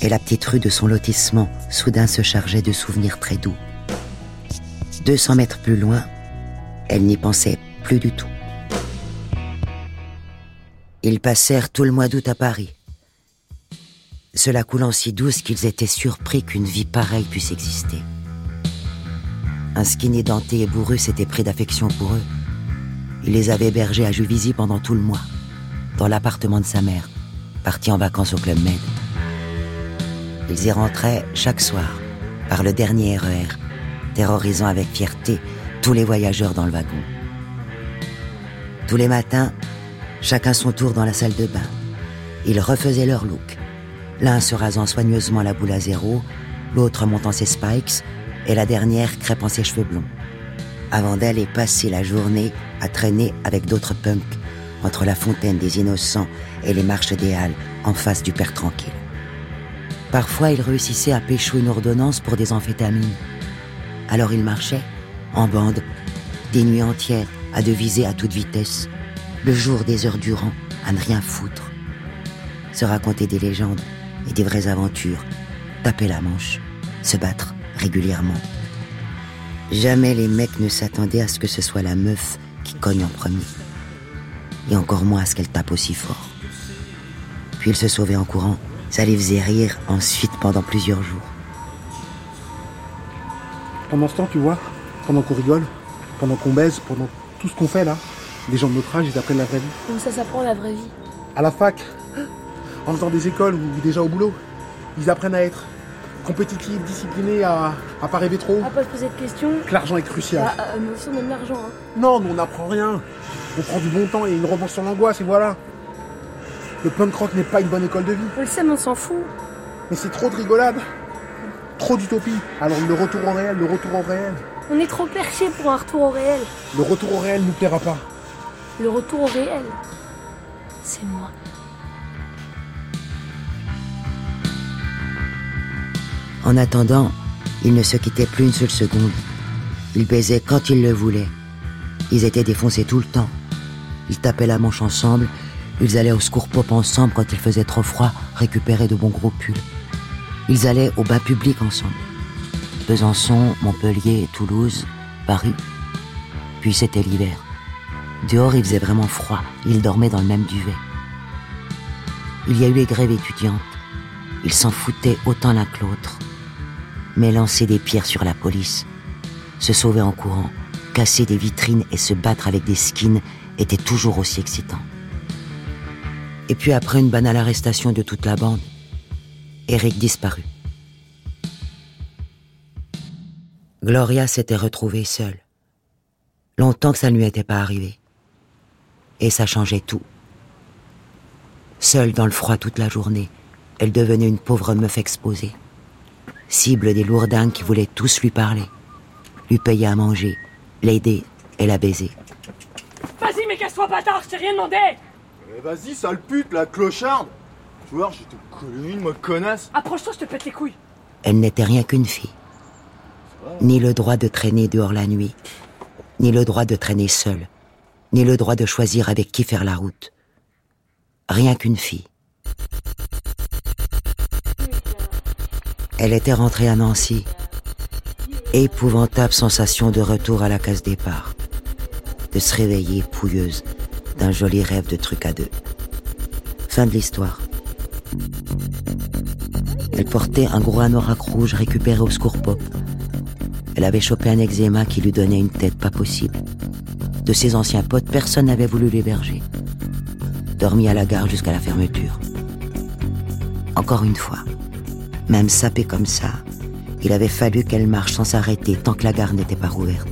Et 0.00 0.08
la 0.08 0.20
petite 0.20 0.44
rue 0.44 0.60
de 0.60 0.70
son 0.70 0.86
lotissement 0.86 1.50
soudain 1.68 2.06
se 2.06 2.22
chargeait 2.22 2.62
de 2.62 2.70
souvenirs 2.70 3.18
très 3.18 3.36
doux. 3.36 3.56
200 5.04 5.34
mètres 5.34 5.58
plus 5.58 5.76
loin, 5.76 6.04
elle 6.88 7.02
n'y 7.02 7.16
pensait 7.16 7.58
plus 7.82 7.98
du 7.98 8.12
tout. 8.12 8.28
Ils 11.02 11.20
passèrent 11.20 11.70
tout 11.70 11.82
le 11.82 11.92
mois 11.92 12.06
d'août 12.06 12.28
à 12.28 12.36
Paris. 12.36 12.72
Cela 14.34 14.62
coulant 14.62 14.92
si 14.92 15.12
douce 15.12 15.42
qu'ils 15.42 15.66
étaient 15.66 15.86
surpris 15.86 16.44
qu'une 16.44 16.64
vie 16.64 16.84
pareille 16.84 17.24
puisse 17.24 17.50
exister. 17.50 17.98
Un 19.76 19.84
skinny 19.84 20.24
denté 20.24 20.62
et 20.62 20.66
bourru 20.66 20.96
s'était 20.96 21.26
pris 21.26 21.44
d'affection 21.44 21.88
pour 21.88 22.14
eux. 22.14 22.22
Il 23.24 23.34
les 23.34 23.50
avait 23.50 23.66
hébergés 23.66 24.06
à 24.06 24.10
Juvisy 24.10 24.54
pendant 24.54 24.78
tout 24.78 24.94
le 24.94 25.02
mois, 25.02 25.20
dans 25.98 26.08
l'appartement 26.08 26.60
de 26.60 26.64
sa 26.64 26.80
mère, 26.80 27.10
parti 27.62 27.92
en 27.92 27.98
vacances 27.98 28.32
au 28.32 28.38
Club 28.38 28.58
Med. 28.64 28.78
Ils 30.48 30.64
y 30.64 30.72
rentraient 30.72 31.26
chaque 31.34 31.60
soir, 31.60 32.00
par 32.48 32.62
le 32.62 32.72
dernier 32.72 33.18
RER, 33.18 33.48
terrorisant 34.14 34.66
avec 34.66 34.86
fierté 34.86 35.38
tous 35.82 35.92
les 35.92 36.04
voyageurs 36.04 36.54
dans 36.54 36.64
le 36.64 36.72
wagon. 36.72 37.02
Tous 38.88 38.96
les 38.96 39.08
matins, 39.08 39.52
chacun 40.22 40.54
son 40.54 40.72
tour 40.72 40.94
dans 40.94 41.04
la 41.04 41.12
salle 41.12 41.34
de 41.34 41.46
bain. 41.46 41.68
Ils 42.46 42.60
refaisaient 42.60 43.04
leur 43.04 43.26
look. 43.26 43.58
L'un 44.22 44.40
se 44.40 44.54
rasant 44.54 44.86
soigneusement 44.86 45.42
la 45.42 45.52
boule 45.52 45.72
à 45.72 45.80
zéro, 45.80 46.22
l'autre 46.74 47.04
montant 47.04 47.32
ses 47.32 47.44
spikes, 47.44 48.02
et 48.46 48.54
la 48.54 48.66
dernière 48.66 49.18
crêpant 49.18 49.48
ses 49.48 49.64
cheveux 49.64 49.84
blonds. 49.84 50.04
Avant 50.90 51.16
d'aller 51.16 51.46
passer 51.46 51.90
la 51.90 52.02
journée 52.02 52.52
à 52.80 52.88
traîner 52.88 53.34
avec 53.44 53.66
d'autres 53.66 53.94
punks 53.94 54.22
entre 54.82 55.04
la 55.04 55.14
fontaine 55.14 55.58
des 55.58 55.78
innocents 55.78 56.28
et 56.64 56.72
les 56.72 56.82
marches 56.82 57.12
des 57.12 57.34
halles 57.34 57.54
en 57.84 57.94
face 57.94 58.22
du 58.22 58.32
père 58.32 58.54
tranquille. 58.54 58.92
Parfois, 60.12 60.50
il 60.50 60.60
réussissait 60.60 61.12
à 61.12 61.20
pécho 61.20 61.58
une 61.58 61.68
ordonnance 61.68 62.20
pour 62.20 62.36
des 62.36 62.52
amphétamines. 62.52 63.14
Alors 64.08 64.32
il 64.32 64.44
marchait, 64.44 64.82
en 65.34 65.48
bande, 65.48 65.82
des 66.52 66.62
nuits 66.62 66.82
entières, 66.82 67.26
à 67.52 67.62
deviser 67.62 68.06
à 68.06 68.12
toute 68.12 68.32
vitesse, 68.32 68.88
le 69.44 69.52
jour 69.52 69.82
des 69.84 70.06
heures 70.06 70.18
durant, 70.18 70.52
à 70.86 70.92
ne 70.92 70.98
rien 70.98 71.20
foutre. 71.20 71.70
Se 72.72 72.84
raconter 72.84 73.26
des 73.26 73.38
légendes 73.38 73.80
et 74.28 74.32
des 74.32 74.44
vraies 74.44 74.68
aventures, 74.68 75.24
taper 75.82 76.06
la 76.06 76.20
manche, 76.20 76.60
se 77.02 77.16
battre 77.16 77.55
régulièrement. 77.76 78.34
Jamais 79.72 80.14
les 80.14 80.28
mecs 80.28 80.60
ne 80.60 80.68
s'attendaient 80.68 81.22
à 81.22 81.28
ce 81.28 81.38
que 81.38 81.46
ce 81.46 81.62
soit 81.62 81.82
la 81.82 81.94
meuf 81.94 82.38
qui 82.64 82.74
cogne 82.74 83.04
en 83.04 83.08
premier. 83.08 83.42
Et 84.70 84.76
encore 84.76 85.04
moins 85.04 85.22
à 85.22 85.26
ce 85.26 85.34
qu'elle 85.34 85.48
tape 85.48 85.72
aussi 85.72 85.94
fort. 85.94 86.28
Puis 87.58 87.70
il 87.70 87.76
se 87.76 87.88
sauvait 87.88 88.16
en 88.16 88.24
courant. 88.24 88.56
Ça 88.90 89.04
les 89.04 89.16
faisait 89.16 89.40
rire 89.40 89.78
ensuite 89.88 90.30
pendant 90.40 90.62
plusieurs 90.62 91.02
jours. 91.02 91.20
Pendant 93.90 94.08
ce 94.08 94.16
temps, 94.16 94.28
tu 94.30 94.38
vois, 94.38 94.58
pendant 95.06 95.22
qu'on 95.22 95.34
rigole, 95.34 95.62
pendant 96.18 96.36
qu'on 96.36 96.52
baise, 96.52 96.80
pendant 96.86 97.08
tout 97.40 97.48
ce 97.48 97.54
qu'on 97.54 97.68
fait 97.68 97.84
là, 97.84 97.96
les 98.50 98.56
gens 98.56 98.68
de 98.68 98.74
notre 98.74 98.94
âge, 98.96 99.06
ils 99.12 99.18
apprennent 99.18 99.38
la 99.38 99.44
vraie 99.44 99.58
vie. 99.58 99.94
Où 99.94 99.98
ça 99.98 100.10
s'apprend 100.10 100.42
la 100.42 100.54
vraie 100.54 100.72
vie? 100.72 100.90
À 101.34 101.42
la 101.42 101.50
fac, 101.50 101.82
en 102.86 102.92
faisant 102.92 103.10
des 103.10 103.28
écoles 103.28 103.54
ou 103.54 103.80
déjà 103.82 104.02
au 104.02 104.08
boulot, 104.08 104.32
ils 104.98 105.10
apprennent 105.10 105.34
à 105.34 105.42
être 105.42 105.64
compétitifs, 106.26 106.78
disciplinés, 106.84 107.44
à, 107.44 107.72
à 108.02 108.08
pas 108.08 108.18
rêver 108.18 108.36
trop. 108.36 108.60
À 108.66 108.70
pas 108.70 108.82
se 108.82 108.88
poser 108.88 109.06
de 109.08 109.20
questions. 109.20 109.52
Que 109.66 109.72
l'argent 109.72 109.96
est 109.96 110.02
crucial. 110.02 110.42
Bah, 110.44 110.64
euh, 110.64 110.78
mais 110.80 110.94
aussi 110.94 111.08
on 111.12 111.18
aime 111.18 111.28
l'argent. 111.30 111.54
Hein. 111.66 111.70
Non, 111.96 112.20
mais 112.20 112.30
on 112.30 112.34
n'apprend 112.34 112.66
rien. 112.66 113.00
On 113.58 113.62
prend 113.62 113.78
du 113.78 113.88
bon 113.88 114.06
temps 114.06 114.26
et 114.26 114.32
une 114.32 114.44
revanche 114.44 114.72
sur 114.72 114.82
l'angoisse 114.82 115.20
et 115.20 115.24
voilà. 115.24 115.56
Le 116.84 116.90
punk 116.90 117.14
rock 117.14 117.34
n'est 117.34 117.42
pas 117.42 117.60
une 117.60 117.68
bonne 117.68 117.84
école 117.84 118.04
de 118.04 118.12
vie. 118.12 118.24
On 118.36 118.40
le 118.40 118.46
sait, 118.46 118.62
mais 118.62 118.72
on 118.72 118.76
s'en 118.76 118.94
fout. 118.94 119.16
Mais 119.90 119.96
c'est 119.96 120.10
trop 120.10 120.28
de 120.28 120.36
rigolade. 120.36 120.76
Trop 121.78 121.96
d'utopie. 121.96 122.34
Alors 122.60 122.78
le 122.86 122.94
retour 122.94 123.20
au 123.26 123.32
réel, 123.32 123.56
le 123.56 123.66
retour 123.66 123.94
au 123.94 124.02
réel. 124.02 124.34
On 124.70 124.78
est 124.80 124.86
trop 124.86 125.06
perché 125.06 125.48
pour 125.50 125.70
un 125.70 125.76
retour 125.76 126.02
au 126.02 126.10
réel. 126.10 126.40
Le 126.76 126.82
retour 126.82 127.14
au 127.14 127.18
réel 127.18 127.42
nous 127.42 127.52
plaira 127.52 127.78
pas. 127.78 127.96
Le 128.80 128.88
retour 128.90 129.22
au 129.22 129.26
réel, 129.26 129.62
c'est 130.82 131.04
moi. 131.04 131.30
En 136.46 136.56
attendant, 136.56 137.10
ils 137.64 137.74
ne 137.74 137.82
se 137.82 137.96
quittaient 137.96 138.24
plus 138.24 138.44
une 138.44 138.52
seule 138.52 138.70
seconde. 138.70 139.10
Ils 139.96 140.06
baisaient 140.06 140.40
quand 140.40 140.70
ils 140.70 140.80
le 140.80 140.92
voulaient. 140.92 141.28
Ils 142.12 142.22
étaient 142.22 142.44
défoncés 142.44 142.84
tout 142.84 142.98
le 142.98 143.04
temps. 143.04 143.28
Ils 144.08 144.20
tapaient 144.20 144.46
la 144.46 144.60
manche 144.60 144.80
ensemble. 144.80 145.28
Ils 145.80 145.98
allaient 145.98 146.12
au 146.12 146.20
secours 146.20 146.46
pop 146.46 146.70
ensemble 146.70 147.12
quand 147.16 147.32
il 147.32 147.38
faisait 147.38 147.64
trop 147.64 147.82
froid, 147.82 148.12
récupérer 148.36 148.86
de 148.86 148.94
bons 148.94 149.08
gros 149.08 149.30
pulls. 149.30 149.60
Ils 150.48 150.68
allaient 150.68 150.92
au 150.96 151.02
bain 151.02 151.18
public 151.18 151.60
ensemble. 151.62 151.92
Besançon, 152.86 153.56
Montpellier, 153.62 154.28
Toulouse, 154.32 154.86
Paris. 155.26 155.54
Puis 156.60 156.72
c'était 156.72 157.02
l'hiver. 157.02 157.36
Dehors, 158.30 158.54
il 158.54 158.62
faisait 158.62 158.78
vraiment 158.78 159.08
froid. 159.08 159.42
Ils 159.66 159.82
dormaient 159.82 160.10
dans 160.10 160.20
le 160.20 160.28
même 160.28 160.44
duvet. 160.44 160.76
Il 162.46 162.60
y 162.60 162.64
a 162.64 162.68
eu 162.68 162.72
les 162.72 162.86
grèves 162.86 163.10
étudiantes. 163.10 163.60
Ils 164.44 164.52
s'en 164.52 164.70
foutaient 164.70 165.18
autant 165.26 165.52
l'un 165.52 165.64
que 165.64 165.80
l'autre. 165.80 166.20
Mais 167.16 167.32
lancer 167.32 167.66
des 167.66 167.78
pierres 167.78 168.06
sur 168.06 168.24
la 168.24 168.34
police, 168.34 168.86
se 169.58 169.72
sauver 169.72 170.00
en 170.02 170.12
courant, 170.12 170.50
casser 170.94 171.24
des 171.26 171.36
vitrines 171.36 171.84
et 171.90 171.96
se 171.96 172.14
battre 172.14 172.48
avec 172.48 172.64
des 172.64 172.74
skins 172.74 173.20
était 173.58 173.76
toujours 173.76 174.18
aussi 174.18 174.40
excitant. 174.40 174.78
Et 176.48 176.54
puis 176.54 176.72
après 176.72 177.00
une 177.00 177.10
banale 177.10 177.36
arrestation 177.36 177.92
de 177.92 178.02
toute 178.02 178.24
la 178.24 178.36
bande, 178.36 178.60
Eric 179.68 179.98
disparut. 179.98 180.44
Gloria 183.82 184.26
s'était 184.26 184.56
retrouvée 184.56 185.04
seule. 185.04 185.38
Longtemps 186.58 186.92
que 186.92 186.98
ça 186.98 187.10
ne 187.10 187.16
lui 187.16 187.24
était 187.24 187.44
pas 187.44 187.60
arrivé. 187.60 187.98
Et 189.20 189.30
ça 189.30 189.46
changeait 189.46 189.80
tout. 189.80 190.02
Seule 191.78 192.12
dans 192.12 192.24
le 192.24 192.32
froid 192.32 192.56
toute 192.56 192.78
la 192.78 192.88
journée, 192.88 193.28
elle 193.78 193.92
devenait 193.92 194.28
une 194.28 194.38
pauvre 194.38 194.74
meuf 194.74 194.98
exposée. 194.98 195.52
Cible 196.48 196.94
des 196.94 197.04
lourdins 197.04 197.50
qui 197.50 197.62
voulaient 197.62 197.88
tous 197.92 198.20
lui 198.20 198.30
parler, 198.30 198.62
lui 199.50 199.58
payer 199.58 199.86
à 199.86 199.96
manger, 199.96 200.36
l'aider 200.82 201.24
et 201.58 201.66
la 201.66 201.78
baiser. 201.78 202.10
Vas-y, 203.20 203.46
mais 203.48 203.56
casse-toi, 203.56 203.88
bâtard, 203.88 204.22
je 204.22 204.28
t'ai 204.28 204.36
rien 204.36 204.52
demandé 204.52 204.76
Mais 205.48 205.60
vas-y, 205.60 205.94
sale 205.94 206.20
pute, 206.20 206.52
la 206.52 206.66
clocharde 206.66 207.28
Tu 207.88 207.96
vois, 207.96 208.12
je 208.12 208.24
te 208.24 208.88
une, 208.88 209.12
connasse 209.14 209.70
Approche-toi, 209.74 210.12
je 210.14 210.18
te 210.20 210.24
pète 210.24 210.44
les 210.44 210.52
couilles 210.52 210.74
Elle 211.22 211.40
n'était 211.40 211.64
rien 211.64 211.82
qu'une 211.82 212.06
fille. 212.06 212.30
Ni 213.60 213.78
le 213.80 213.94
droit 213.94 214.16
de 214.16 214.28
traîner 214.28 214.68
dehors 214.68 214.92
la 214.92 215.06
nuit, 215.06 215.34
ni 216.20 216.32
le 216.32 216.44
droit 216.44 216.64
de 216.64 216.76
traîner 216.76 217.08
seule, 217.08 217.48
ni 218.12 218.24
le 218.24 218.36
droit 218.36 218.56
de 218.56 218.66
choisir 218.66 219.08
avec 219.08 219.32
qui 219.32 219.44
faire 219.44 219.64
la 219.64 219.76
route. 219.76 220.12
Rien 221.28 221.54
qu'une 221.54 221.76
fille. 221.76 222.06
Elle 225.98 226.12
était 226.12 226.34
rentrée 226.34 226.68
à 226.68 226.76
Nancy. 226.76 227.24
Épouvantable 228.52 229.32
sensation 229.32 229.90
de 229.90 230.00
retour 230.00 230.42
à 230.42 230.48
la 230.48 230.58
case 230.58 230.82
départ. 230.82 231.34
De 232.32 232.38
se 232.38 232.54
réveiller 232.54 233.02
pouilleuse 233.02 233.64
d'un 234.18 234.30
joli 234.30 234.62
rêve 234.62 234.86
de 234.88 234.96
truc 234.96 235.24
à 235.24 235.32
deux. 235.32 235.48
Fin 236.68 236.86
de 236.86 236.90
l'histoire. 236.90 237.40
Elle 239.92 240.04
portait 240.04 240.46
un 240.46 240.60
gros 240.60 240.80
anorak 240.80 241.20
rouge 241.20 241.54
récupéré 241.54 242.00
au 242.00 242.10
secours 242.10 242.36
pop. 242.42 242.60
Elle 243.74 243.84
avait 243.84 244.00
chopé 244.00 244.28
un 244.28 244.38
eczéma 244.38 244.84
qui 244.84 245.00
lui 245.00 245.12
donnait 245.12 245.38
une 245.38 245.48
tête 245.48 245.76
pas 245.78 245.90
possible. 245.90 246.38
De 247.24 247.32
ses 247.32 247.54
anciens 247.54 247.82
potes, 247.82 248.10
personne 248.10 248.46
n'avait 248.46 248.66
voulu 248.66 248.90
l'héberger. 248.90 249.42
Dormi 250.58 250.88
à 250.88 250.94
la 250.94 251.06
gare 251.06 251.28
jusqu'à 251.28 251.52
la 251.52 251.58
fermeture. 251.58 252.20
Encore 253.74 254.04
une 254.04 254.16
fois, 254.16 254.38
même 255.28 255.48
sapée 255.48 255.84
comme 255.84 256.06
ça, 256.06 256.30
il 257.02 257.12
avait 257.12 257.28
fallu 257.28 257.64
qu'elle 257.64 257.86
marche 257.86 258.12
sans 258.14 258.24
s'arrêter 258.24 258.76
tant 258.76 258.94
que 258.94 259.04
la 259.04 259.12
gare 259.12 259.34
n'était 259.34 259.56
pas 259.56 259.68
rouverte. 259.68 260.08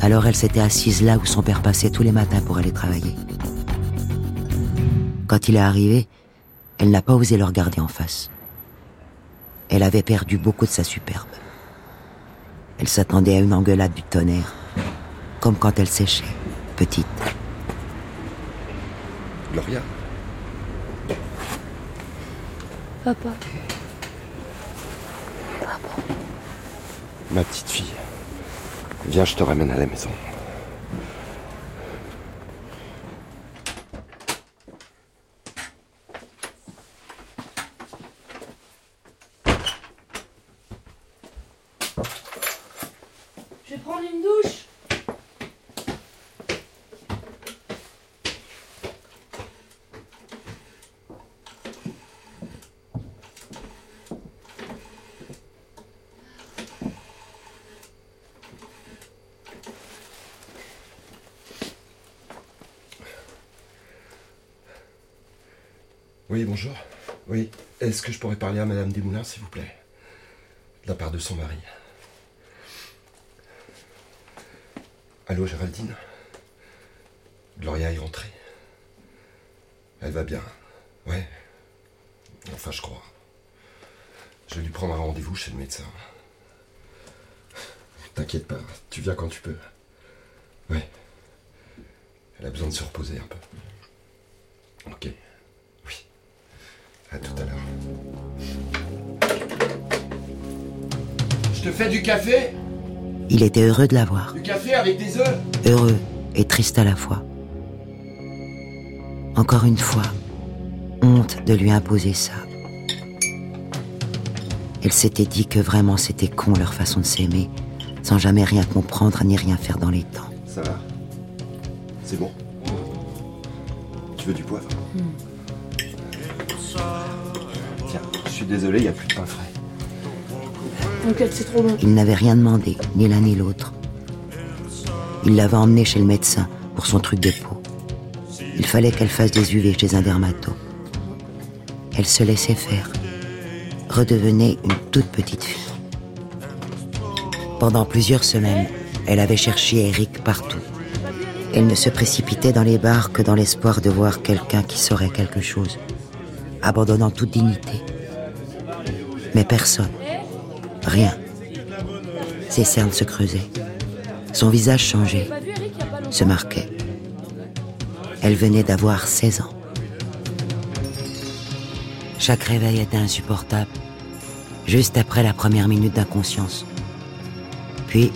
Alors 0.00 0.26
elle 0.26 0.36
s'était 0.36 0.60
assise 0.60 1.02
là 1.02 1.16
où 1.16 1.24
son 1.24 1.42
père 1.42 1.62
passait 1.62 1.90
tous 1.90 2.02
les 2.02 2.12
matins 2.12 2.40
pour 2.40 2.58
aller 2.58 2.72
travailler. 2.72 3.14
Quand 5.26 5.48
il 5.48 5.56
est 5.56 5.60
arrivé, 5.60 6.06
elle 6.78 6.90
n'a 6.90 7.02
pas 7.02 7.14
osé 7.14 7.36
le 7.36 7.44
regarder 7.44 7.80
en 7.80 7.88
face. 7.88 8.30
Elle 9.68 9.82
avait 9.82 10.02
perdu 10.02 10.38
beaucoup 10.38 10.66
de 10.66 10.70
sa 10.70 10.84
superbe. 10.84 11.28
Elle 12.78 12.88
s'attendait 12.88 13.36
à 13.36 13.40
une 13.40 13.54
engueulade 13.54 13.94
du 13.94 14.02
tonnerre, 14.02 14.54
comme 15.40 15.56
quand 15.56 15.78
elle 15.78 15.88
séchait, 15.88 16.24
petite. 16.76 17.06
Gloria, 19.52 19.80
Papa. 23.06 23.28
ma 27.30 27.44
petite 27.44 27.70
fille. 27.70 27.94
Viens, 29.06 29.24
je 29.24 29.36
te 29.36 29.44
ramène 29.44 29.70
à 29.70 29.76
la 29.76 29.86
maison. 29.86 30.10
Oui, 66.36 66.44
bonjour. 66.44 66.76
Oui, 67.28 67.50
est-ce 67.80 68.02
que 68.02 68.12
je 68.12 68.18
pourrais 68.18 68.36
parler 68.36 68.60
à 68.60 68.66
Madame 68.66 68.92
Desmoulins, 68.92 69.24
s'il 69.24 69.40
vous 69.40 69.48
plaît? 69.48 69.74
De 70.82 70.88
la 70.88 70.94
part 70.94 71.10
de 71.10 71.18
son 71.18 71.34
mari. 71.34 71.56
Allô, 75.28 75.46
Géraldine? 75.46 75.96
Gloria 77.58 77.90
est 77.90 77.96
rentrée. 77.96 78.28
Elle 80.02 80.12
va 80.12 80.24
bien. 80.24 80.42
Ouais. 81.06 81.26
Enfin, 82.52 82.70
je 82.70 82.82
crois. 82.82 83.02
Je 84.48 84.56
vais 84.56 84.60
lui 84.60 84.68
prendre 84.68 84.92
un 84.92 84.98
rendez-vous 84.98 85.34
chez 85.34 85.52
le 85.52 85.56
médecin. 85.56 85.86
T'inquiète 88.14 88.46
pas, 88.46 88.60
tu 88.90 89.00
viens 89.00 89.14
quand 89.14 89.28
tu 89.28 89.40
peux. 89.40 89.56
Ouais. 90.68 90.86
Elle 92.38 92.44
a 92.44 92.50
besoin 92.50 92.68
de 92.68 92.74
se 92.74 92.84
reposer 92.84 93.18
un 93.18 93.26
peu. 93.26 93.38
Te 101.66 101.72
fais 101.72 101.88
du 101.88 102.00
café 102.00 102.50
Il 103.28 103.42
était 103.42 103.62
heureux 103.62 103.88
de 103.88 103.94
la 103.94 104.04
voir, 104.04 104.32
Du 104.34 104.42
café 104.42 104.74
avec 104.74 104.98
des 104.98 105.18
œufs 105.18 105.36
heureux 105.66 105.96
et 106.36 106.44
triste 106.44 106.78
à 106.78 106.84
la 106.84 106.94
fois. 106.94 107.24
Encore 109.34 109.64
une 109.64 109.76
fois, 109.76 110.04
honte 111.02 111.44
de 111.44 111.54
lui 111.54 111.70
imposer 111.70 112.12
ça. 112.12 112.32
Elle 114.84 114.92
s'était 114.92 115.24
dit 115.24 115.46
que 115.46 115.58
vraiment 115.58 115.96
c'était 115.96 116.28
con 116.28 116.52
leur 116.56 116.72
façon 116.72 117.00
de 117.00 117.04
s'aimer, 117.04 117.50
sans 118.02 118.18
jamais 118.18 118.44
rien 118.44 118.62
comprendre 118.62 119.24
ni 119.24 119.36
rien 119.36 119.56
faire 119.56 119.78
dans 119.78 119.90
les 119.90 120.04
temps. 120.04 120.30
Ça 120.46 120.62
va 120.62 120.78
C'est 122.04 122.18
bon 122.20 122.30
Tu 124.16 124.28
veux 124.28 124.34
du 124.34 124.44
poivre? 124.44 124.68
Tiens, 127.88 128.02
je 128.26 128.30
suis 128.30 128.46
désolé, 128.46 128.78
il 128.78 128.82
n'y 128.82 128.88
a 128.88 128.92
plus 128.92 129.08
de 129.08 129.14
pain 129.14 129.26
frais. 129.26 129.45
Il 131.82 131.94
n'avait 131.94 132.14
rien 132.14 132.36
demandé, 132.36 132.76
ni 132.96 133.06
l'un 133.06 133.20
ni 133.20 133.34
l'autre. 133.34 133.72
Il 135.24 135.36
l'avait 135.36 135.56
emmenée 135.56 135.84
chez 135.84 135.98
le 135.98 136.04
médecin 136.04 136.48
pour 136.74 136.86
son 136.86 136.98
truc 136.98 137.20
de 137.20 137.30
peau. 137.30 137.62
Il 138.56 138.66
fallait 138.66 138.90
qu'elle 138.90 139.08
fasse 139.08 139.30
des 139.30 139.54
UV 139.54 139.76
chez 139.78 139.94
un 139.94 140.02
dermato. 140.02 140.52
Elle 141.96 142.06
se 142.06 142.24
laissait 142.24 142.54
faire, 142.54 142.90
redevenait 143.88 144.58
une 144.64 144.76
toute 144.90 145.06
petite 145.06 145.44
fille. 145.44 145.72
Pendant 147.60 147.84
plusieurs 147.84 148.24
semaines, 148.24 148.66
elle 149.06 149.20
avait 149.20 149.36
cherché 149.36 149.88
Eric 149.88 150.22
partout. 150.24 150.58
Elle 151.54 151.66
ne 151.66 151.74
se 151.74 151.88
précipitait 151.88 152.52
dans 152.52 152.64
les 152.64 152.78
bars 152.78 153.12
que 153.12 153.22
dans 153.22 153.34
l'espoir 153.34 153.80
de 153.80 153.90
voir 153.90 154.22
quelqu'un 154.22 154.62
qui 154.62 154.78
saurait 154.78 155.08
quelque 155.08 155.40
chose, 155.40 155.78
abandonnant 156.62 157.10
toute 157.10 157.30
dignité. 157.30 157.80
Mais 159.34 159.44
personne. 159.44 159.88
Rien. 160.86 161.14
Ses 162.48 162.64
cernes 162.64 162.92
se 162.92 163.04
creusaient. 163.04 163.50
Son 164.32 164.50
visage 164.50 164.84
changeait, 164.84 165.28
se 166.10 166.24
marquait. 166.24 166.70
Elle 168.22 168.34
venait 168.34 168.62
d'avoir 168.62 169.06
16 169.06 169.40
ans. 169.40 169.50
Chaque 172.18 172.44
réveil 172.44 172.80
était 172.80 172.96
insupportable, 172.96 173.70
juste 174.66 174.96
après 174.96 175.22
la 175.22 175.32
première 175.32 175.68
minute 175.68 175.94
d'inconscience. 175.94 176.64
Puis, 177.88 178.12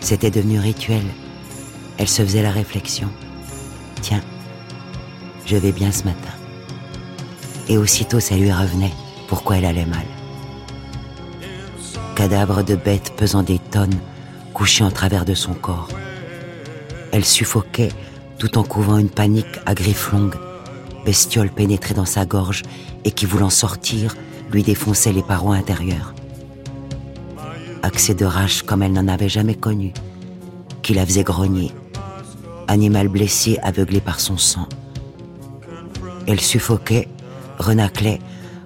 c'était 0.00 0.30
devenu 0.30 0.58
rituel. 0.58 1.02
Elle 1.98 2.08
se 2.08 2.22
faisait 2.22 2.42
la 2.42 2.50
réflexion. 2.50 3.08
Tiens, 4.00 4.22
je 5.46 5.56
vais 5.56 5.72
bien 5.72 5.92
ce 5.92 6.04
matin. 6.04 6.32
Et 7.68 7.78
aussitôt, 7.78 8.20
ça 8.20 8.36
lui 8.36 8.52
revenait 8.52 8.92
pourquoi 9.28 9.58
elle 9.58 9.64
allait 9.64 9.86
mal. 9.86 10.04
Cadavre 12.14 12.62
de 12.62 12.76
bête 12.76 13.14
pesant 13.16 13.42
des 13.42 13.58
tonnes, 13.58 13.98
couché 14.52 14.84
en 14.84 14.90
travers 14.90 15.24
de 15.24 15.34
son 15.34 15.54
corps. 15.54 15.88
Elle 17.10 17.24
suffoquait 17.24 17.88
tout 18.38 18.58
en 18.58 18.64
couvant 18.64 18.98
une 18.98 19.08
panique 19.08 19.58
à 19.64 19.74
griffes 19.74 20.12
longues, 20.12 20.36
bestiole 21.06 21.50
pénétrée 21.50 21.94
dans 21.94 22.04
sa 22.04 22.26
gorge 22.26 22.62
et 23.04 23.12
qui, 23.12 23.24
voulant 23.24 23.50
sortir, 23.50 24.14
lui 24.50 24.62
défonçait 24.62 25.12
les 25.12 25.22
parois 25.22 25.56
intérieures. 25.56 26.14
Accès 27.82 28.14
de 28.14 28.26
rage 28.26 28.62
comme 28.62 28.82
elle 28.82 28.92
n'en 28.92 29.08
avait 29.08 29.30
jamais 29.30 29.54
connu, 29.54 29.92
qui 30.82 30.92
la 30.92 31.06
faisait 31.06 31.24
grogner. 31.24 31.72
Animal 32.68 33.08
blessé, 33.08 33.58
aveuglé 33.62 34.00
par 34.00 34.20
son 34.20 34.36
sang. 34.36 34.68
Elle 36.26 36.40
suffoquait, 36.40 37.08
renaclait, 37.58 38.20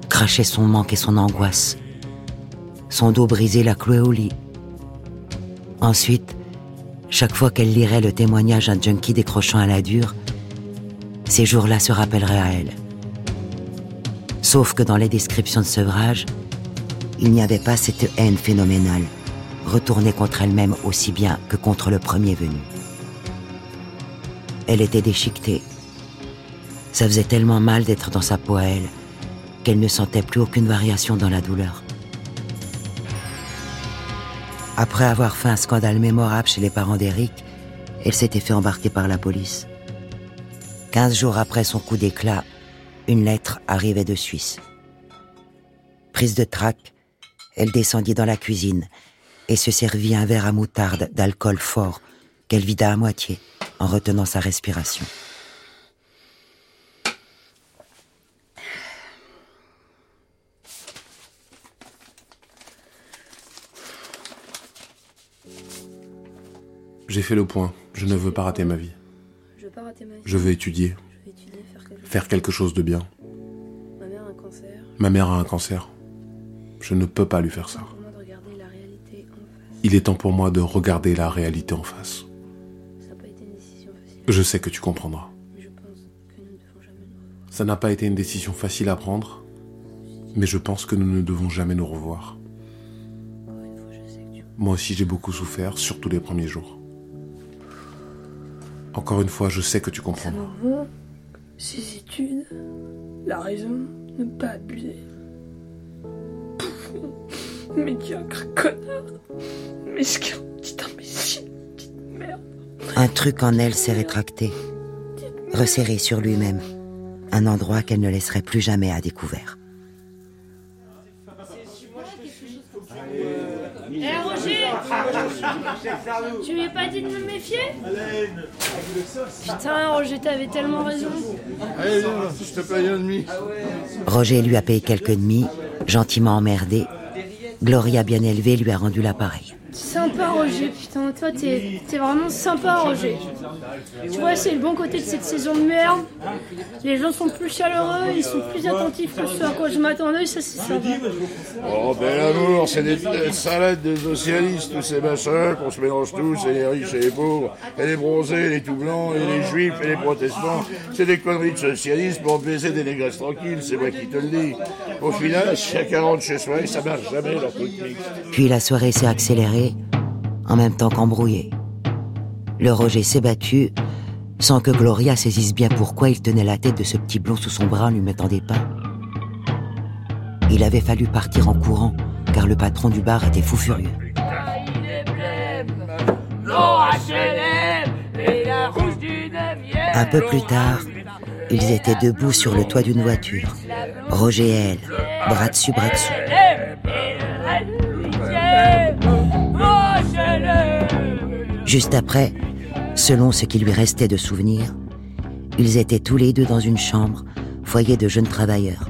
crachait 0.09 0.44
son 0.44 0.62
manque 0.62 0.92
et 0.92 0.96
son 0.96 1.16
angoisse. 1.16 1.76
Son 2.88 3.12
dos 3.12 3.27
brisé 3.27 3.62
la 3.62 3.75
clouait 3.75 3.99
au 3.99 4.12
lit. 4.12 4.33
Ensuite, 5.81 6.37
chaque 7.11 7.35
fois 7.35 7.51
qu'elle 7.51 7.72
lirait 7.72 8.01
le 8.01 8.12
témoignage 8.12 8.66
d'un 8.66 8.81
junkie 8.81 9.12
décrochant 9.12 9.59
à 9.59 9.66
la 9.66 9.83
dure, 9.83 10.14
ces 11.25 11.46
jours-là 11.46 11.79
se 11.79 11.92
rappelleraient 11.92 12.38
à 12.38 12.53
elle. 12.53 12.72
Sauf 14.42 14.75
que 14.75 14.83
dans 14.83 14.96
les 14.96 15.09
descriptions 15.09 15.61
de 15.61 15.66
sevrage, 15.66 16.27
il 17.18 17.33
n'y 17.33 17.42
avait 17.42 17.59
pas 17.59 17.77
cette 17.77 18.11
haine 18.16 18.37
phénoménale, 18.37 19.05
retournée 19.66 20.12
contre 20.12 20.42
elle-même 20.42 20.75
aussi 20.85 21.12
bien 21.12 21.38
que 21.49 21.57
contre 21.57 21.90
le 21.90 21.99
premier 21.99 22.35
venu. 22.35 22.61
Elle 24.66 24.81
était 24.81 25.03
déchiquetée. 25.03 25.62
Ça 26.92 27.07
faisait 27.07 27.25
tellement 27.25 27.61
mal 27.61 27.85
d'être 27.85 28.11
dans 28.11 28.20
sa 28.20 28.38
peau 28.38 28.57
à 28.57 28.64
elle 28.64 28.88
qu'elle 29.64 29.81
ne 29.81 29.88
sentait 29.88 30.22
plus 30.22 30.40
aucune 30.40 30.68
variation 30.68 31.16
dans 31.16 31.29
la 31.29 31.40
douleur. 31.40 31.83
Après 34.78 35.04
avoir 35.04 35.36
fait 35.36 35.48
un 35.48 35.56
scandale 35.56 35.98
mémorable 35.98 36.48
chez 36.48 36.60
les 36.60 36.68
parents 36.68 36.98
d'Eric, 36.98 37.32
elle 38.04 38.12
s'était 38.12 38.40
fait 38.40 38.52
embarquer 38.52 38.90
par 38.90 39.08
la 39.08 39.16
police. 39.16 39.66
Quinze 40.92 41.16
jours 41.18 41.38
après 41.38 41.64
son 41.64 41.78
coup 41.78 41.96
d'éclat, 41.96 42.44
une 43.08 43.24
lettre 43.24 43.60
arrivait 43.66 44.04
de 44.04 44.14
Suisse. 44.14 44.58
Prise 46.12 46.34
de 46.34 46.44
trac, 46.44 46.92
elle 47.56 47.72
descendit 47.72 48.14
dans 48.14 48.26
la 48.26 48.36
cuisine 48.36 48.86
et 49.48 49.56
se 49.56 49.70
servit 49.70 50.14
un 50.14 50.26
verre 50.26 50.46
à 50.46 50.52
moutarde 50.52 51.08
d'alcool 51.12 51.58
fort 51.58 52.02
qu'elle 52.48 52.64
vida 52.64 52.92
à 52.92 52.96
moitié 52.96 53.38
en 53.78 53.86
retenant 53.86 54.26
sa 54.26 54.40
respiration. 54.40 55.06
J'ai 67.16 67.22
fait 67.22 67.35
le 67.35 67.46
point. 67.46 67.72
Je 67.94 68.05
ne 68.05 68.14
veux 68.14 68.31
pas 68.31 68.42
rater 68.42 68.66
ma 68.66 68.76
vie. 68.76 68.90
Je 69.57 69.64
veux 69.64 69.70
pas 69.70 69.85
rater 69.85 70.05
ma 70.05 70.16
vie. 70.16 70.20
Je 70.26 70.37
veux 70.37 70.50
étudier. 70.50 70.88
Je 70.88 71.24
vais 71.24 71.31
étudier, 71.31 71.62
faire 71.62 71.88
quelque 71.88 72.02
chose. 72.02 72.11
Faire 72.11 72.29
quelque 72.29 72.52
chose 72.52 72.74
de 72.74 72.83
bien. 72.83 72.98
Ma 73.98 74.07
mère 74.07 74.20
a 74.20 74.29
un 74.29 74.35
cancer. 74.35 74.70
Ma 74.98 75.09
mère 75.09 75.29
a 75.31 75.40
un 75.40 75.44
cancer. 75.44 75.88
Je 76.79 76.94
ne 76.94 77.07
peux 77.07 77.24
pas 77.24 77.40
lui 77.40 77.48
faire 77.48 77.70
ça. 77.70 77.81
Il 79.83 79.94
est 79.94 80.02
temps 80.02 80.14
pour 80.14 80.33
moi 80.33 80.50
de 80.50 80.61
regarder 80.61 81.14
la 81.14 81.31
réalité 81.31 81.72
en 81.72 81.83
face. 81.83 82.26
Ça 83.00 83.14
pas 83.14 83.29
été 83.29 83.44
une 83.44 83.55
décision 83.55 83.92
facile. 83.94 84.22
Je 84.29 84.42
sais 84.42 84.61
que 84.61 84.68
tu 84.68 84.83
comprendras. 84.83 85.31
Mais 85.55 85.62
je 85.62 85.68
pense 85.70 86.05
que 86.29 86.42
nous 86.42 86.44
ne 86.44 86.59
devons 86.59 86.83
jamais 86.83 86.92
nous 86.92 87.14
revoir. 87.14 87.50
Ça 87.50 87.64
n'a 87.64 87.76
pas 87.76 87.92
été 87.92 88.05
une 88.05 88.14
décision 88.14 88.52
facile 88.52 88.90
à 88.90 88.96
prendre, 88.96 89.42
mais 90.35 90.46
je 90.46 90.59
pense 90.59 90.85
que 90.85 90.94
nous 90.94 91.11
ne 91.11 91.22
devons 91.22 91.48
jamais 91.48 91.74
nous 91.74 91.87
revoir. 91.87 92.37
Encore 93.48 93.64
une 93.64 93.79
fois, 93.79 93.90
je 93.90 94.12
sais 94.12 94.18
que 94.18 94.37
tu 94.37 94.44
Moi 94.59 94.74
aussi 94.74 94.92
j'ai 94.92 95.07
beaucoup 95.07 95.33
souffert, 95.33 95.79
surtout 95.79 96.11
les 96.11 96.20
premiers 96.20 96.46
jours. 96.46 96.75
Encore 98.96 99.20
une 99.20 99.28
fois, 99.28 99.50
je 99.50 99.61
sais 99.61 99.80
que 99.80 99.90
tu 99.90 100.00
comprendras. 100.00 100.40
Cerveau, 100.62 100.87
ses 101.59 101.98
études, 101.98 102.46
la 103.26 103.40
raison, 103.40 103.87
ne 104.18 104.24
pas 104.24 104.48
abuser. 104.48 104.96
Médiocre 107.76 108.46
connard, 108.54 109.04
mesquin, 109.87 110.38
petit 110.56 110.76
imbécile. 110.82 111.50
Un 112.96 113.09
truc 113.09 113.42
en 113.42 113.52
elle 113.59 113.74
s'est 113.74 113.92
rétracté, 113.92 114.50
resserré 115.52 115.98
sur 115.98 116.22
lui-même, 116.22 116.61
un 117.32 117.46
endroit 117.46 117.82
qu'elle 117.82 118.00
ne 118.00 118.09
laisserait 118.09 118.40
plus 118.40 118.62
jamais 118.62 118.92
à 118.92 119.02
découvert. 119.02 119.59
Eh 123.92 124.18
Roger 124.24 124.66
Tu 126.44 126.54
lui 126.54 126.62
as 126.64 126.70
pas 126.70 126.88
dit 126.88 127.02
de 127.02 127.09
me 127.09 127.25
Putain, 129.42 129.88
Roger, 129.88 130.19
t'avais 130.19 130.47
tellement 130.47 130.85
raison. 130.85 131.09
Allez, 131.79 132.01
viens, 132.01 132.11
je 132.40 132.61
te 132.61 132.66
paye 132.66 132.88
un 132.88 132.99
demi. 132.99 133.27
Roger 134.07 134.42
lui 134.42 134.57
a 134.57 134.62
payé 134.62 134.81
quelques 134.81 135.12
demi, 135.12 135.47
gentiment 135.87 136.37
emmerdé. 136.37 136.85
Gloria 137.62 138.03
bien 138.03 138.23
élevée 138.23 138.57
lui 138.57 138.71
a 138.71 138.77
rendu 138.77 139.03
l'appareil. 139.03 139.55
Sympa, 139.73 140.31
Roger, 140.31 140.69
putain, 140.69 141.12
toi, 141.12 141.31
t'es 141.33 141.83
t'es 141.87 141.99
vraiment 141.99 142.31
sympa, 142.31 142.81
Roger. 142.81 143.16
Tu 144.03 144.19
vois, 144.19 144.37
c'est 144.37 144.53
le 144.53 144.59
bon 144.59 144.75
côté 144.75 144.99
de 144.99 145.05
cette 145.05 145.25
saison 145.25 145.55
de 145.55 145.62
merde. 145.62 146.01
Les 146.85 146.99
gens 146.99 147.12
sont 147.12 147.29
plus 147.29 147.51
chaleureux, 147.51 148.12
ils 148.16 148.25
sont 148.25 148.42
plus 148.53 148.66
attentifs 148.66 149.14
que 149.14 149.27
ce 149.27 149.45
à 149.45 149.51
quoi 149.51 149.69
je 149.69 149.79
m'attendais, 149.79 150.27
ça, 150.27 150.40
c'est 150.40 150.59
ça. 150.59 150.75
Oh, 151.66 151.95
bel 151.95 152.21
amour, 152.21 152.69
c'est 152.69 152.83
des 152.83 152.99
salades 153.33 153.83
de 153.83 153.97
socialistes, 153.97 154.73
tous 154.73 154.83
ces 154.83 155.01
machins 155.01 155.57
qu'on 155.59 155.71
se 155.71 155.81
mélange 155.81 156.12
tous, 156.12 156.47
et 156.47 156.53
les 156.53 156.66
riches 156.66 156.95
et 156.95 157.01
les 157.01 157.11
pauvres, 157.11 157.57
et 157.79 157.87
les 157.87 157.97
bronzés, 157.97 158.47
et 158.47 158.49
les 158.51 158.62
tout 158.62 158.77
blancs, 158.77 159.14
et 159.16 159.27
les 159.27 159.42
juifs, 159.45 159.75
et 159.83 159.88
les 159.88 159.97
protestants. 159.97 160.64
C'est 160.92 161.07
des 161.07 161.19
conneries 161.19 161.53
de 161.53 161.59
socialistes 161.59 162.23
pour 162.23 162.38
baiser 162.38 162.71
des 162.71 162.85
négresses 162.85 163.19
tranquilles, 163.19 163.59
c'est 163.62 163.77
moi 163.77 163.90
qui 163.90 164.07
te 164.07 164.16
le 164.16 164.29
dis. 164.29 164.55
Au 165.01 165.12
final, 165.12 165.57
chacun 165.57 166.03
rentre 166.03 166.23
chez 166.23 166.38
soi 166.38 166.61
et 166.61 166.66
ça 166.66 166.81
marche 166.83 167.11
jamais 167.11 167.35
leur 167.35 167.53
truc 167.53 167.73
mix. 167.83 168.01
Puis 168.33 168.49
la 168.49 168.61
soirée 168.61 168.92
s'est 168.92 169.07
accélérée, 169.07 169.75
en 170.49 170.57
même 170.57 170.77
temps 170.77 170.88
qu'embrouillée. 170.88 171.51
Le 172.59 172.73
Roger 172.73 173.03
s'est 173.03 173.21
battu, 173.21 173.71
sans 174.38 174.61
que 174.61 174.71
Gloria 174.71 175.14
saisisse 175.16 175.55
bien 175.55 175.69
pourquoi 175.69 176.09
il 176.09 176.23
tenait 176.23 176.45
la 176.45 176.57
tête 176.57 176.79
de 176.79 176.85
ce 176.85 176.97
petit 176.97 177.19
blond 177.19 177.37
sous 177.37 177.51
son 177.51 177.66
bras 177.66 177.90
lui 177.90 178.01
mettant 178.01 178.29
des 178.29 178.40
pains. 178.40 178.69
Il 180.51 180.62
avait 180.62 180.81
fallu 180.81 181.07
partir 181.07 181.49
en 181.49 181.55
courant, 181.55 181.95
car 182.33 182.47
le 182.47 182.57
patron 182.57 182.88
du 182.88 183.01
bar 183.01 183.25
était 183.25 183.42
fou 183.42 183.57
furieux. 183.57 183.90
Un 189.95 190.05
peu 190.07 190.21
plus 190.23 190.42
tard, 190.42 190.81
ils 191.51 191.71
étaient 191.73 191.97
debout 192.01 192.33
sur 192.33 192.55
le 192.55 192.64
toit 192.64 192.83
d'une 192.83 193.03
voiture. 193.03 193.55
Roger 194.09 194.49
et 194.49 194.71
elle, 194.73 194.79
bras 195.29 195.49
dessus, 195.49 195.73
bras 195.73 195.88
dessous. 195.88 196.12
Juste 201.66 201.94
après, 201.94 202.33
selon 202.94 203.33
ce 203.33 203.44
qui 203.44 203.59
lui 203.59 203.72
restait 203.72 204.07
de 204.07 204.16
souvenirs, 204.16 204.72
ils 205.59 205.79
étaient 205.79 205.98
tous 205.98 206.16
les 206.16 206.33
deux 206.33 206.44
dans 206.44 206.61
une 206.61 206.79
chambre, 206.79 207.24
foyer 207.64 207.96
de 207.96 208.07
jeunes 208.07 208.29
travailleurs, 208.29 208.88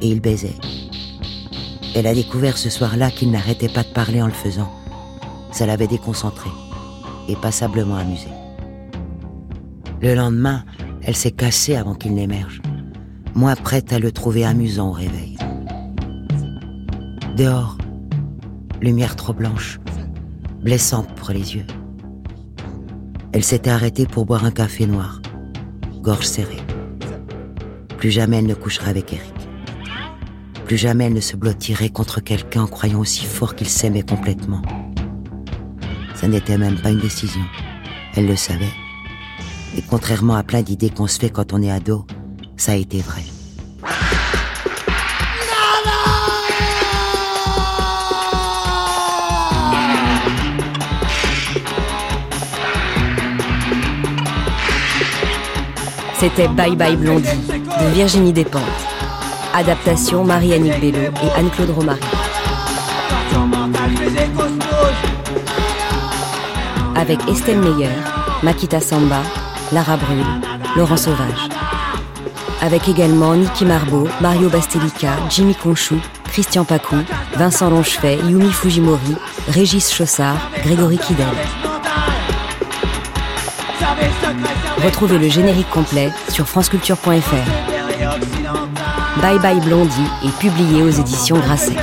et 0.00 0.08
ils 0.08 0.20
baisaient. 0.20 0.56
Elle 1.94 2.08
a 2.08 2.14
découvert 2.14 2.58
ce 2.58 2.70
soir-là 2.70 3.12
qu'il 3.12 3.30
n'arrêtait 3.30 3.68
pas 3.68 3.84
de 3.84 3.92
parler 3.92 4.20
en 4.20 4.26
le 4.26 4.32
faisant. 4.32 4.70
Ça 5.52 5.64
l'avait 5.64 5.86
déconcentré 5.86 6.50
et 7.28 7.36
passablement 7.36 7.96
amusé. 7.96 8.28
Le 10.02 10.14
lendemain, 10.14 10.64
elle 11.02 11.16
s'est 11.16 11.30
cassée 11.30 11.76
avant 11.76 11.94
qu'il 11.94 12.14
n'émerge, 12.14 12.60
moins 13.36 13.54
prête 13.54 13.92
à 13.92 14.00
le 14.00 14.10
trouver 14.10 14.44
amusant 14.44 14.88
au 14.88 14.92
réveil. 14.92 15.38
Dehors, 17.36 17.78
lumière 18.80 19.14
trop 19.14 19.32
blanche, 19.32 19.78
blessante 20.62 21.14
pour 21.14 21.30
les 21.30 21.54
yeux. 21.54 21.66
Elle 23.32 23.44
s'était 23.44 23.70
arrêtée 23.70 24.06
pour 24.06 24.24
boire 24.24 24.44
un 24.44 24.50
café 24.50 24.86
noir, 24.86 25.20
gorge 26.00 26.24
serrée. 26.24 26.62
Plus 27.98 28.10
jamais 28.10 28.38
elle 28.38 28.46
ne 28.46 28.54
couchera 28.54 28.88
avec 28.88 29.12
Eric. 29.12 29.34
Plus 30.64 30.76
jamais 30.76 31.04
elle 31.04 31.14
ne 31.14 31.20
se 31.20 31.36
blottirait 31.36 31.90
contre 31.90 32.20
quelqu'un 32.20 32.62
en 32.62 32.66
croyant 32.66 33.00
aussi 33.00 33.24
fort 33.24 33.54
qu'il 33.54 33.68
s'aimait 33.68 34.02
complètement. 34.02 34.62
Ça 36.14 36.26
n'était 36.26 36.58
même 36.58 36.80
pas 36.80 36.90
une 36.90 37.00
décision. 37.00 37.42
Elle 38.16 38.26
le 38.26 38.36
savait. 38.36 38.72
Et 39.76 39.82
contrairement 39.82 40.34
à 40.34 40.42
plein 40.42 40.62
d'idées 40.62 40.90
qu'on 40.90 41.06
se 41.06 41.18
fait 41.18 41.30
quand 41.30 41.52
on 41.52 41.62
est 41.62 41.70
ado, 41.70 42.06
ça 42.56 42.72
a 42.72 42.76
été 42.76 43.00
vrai. 43.00 43.22
C'était 56.18 56.48
Bye 56.48 56.74
Bye 56.74 56.96
Blondie 56.96 57.28
de 57.28 57.94
Virginie 57.94 58.32
Despentes. 58.32 58.62
Adaptation 59.54 60.24
Marie-Annick 60.24 60.80
Bello 60.80 60.98
et 60.98 61.38
Anne-Claude 61.38 61.70
Romary. 61.70 62.00
Avec 66.96 67.20
Estelle 67.28 67.60
Meyer, 67.60 67.90
Makita 68.42 68.80
Samba, 68.80 69.22
Lara 69.72 69.96
Brûle, 69.96 70.24
Laurent 70.76 70.96
Sauvage. 70.96 71.48
Avec 72.62 72.88
également 72.88 73.36
Niki 73.36 73.64
Marbeau, 73.64 74.08
Mario 74.20 74.48
Bastelica, 74.48 75.10
Jimmy 75.30 75.54
Conchou, 75.54 76.00
Christian 76.24 76.64
Pacou, 76.64 76.96
Vincent 77.36 77.70
Longefay, 77.70 78.18
Yumi 78.28 78.50
Fujimori, 78.50 79.14
Régis 79.48 79.92
Chaussard, 79.92 80.50
Grégory 80.64 80.98
Kidel. 80.98 81.26
Retrouvez 84.84 85.18
le 85.18 85.28
générique 85.28 85.68
complet 85.70 86.10
sur 86.28 86.46
franceculture.fr. 86.46 87.10
Bye 89.20 89.38
Bye 89.40 89.60
Blondie 89.60 90.06
est 90.24 90.38
publié 90.38 90.82
aux 90.82 90.90
éditions 90.90 91.36
Grasset. 91.38 91.74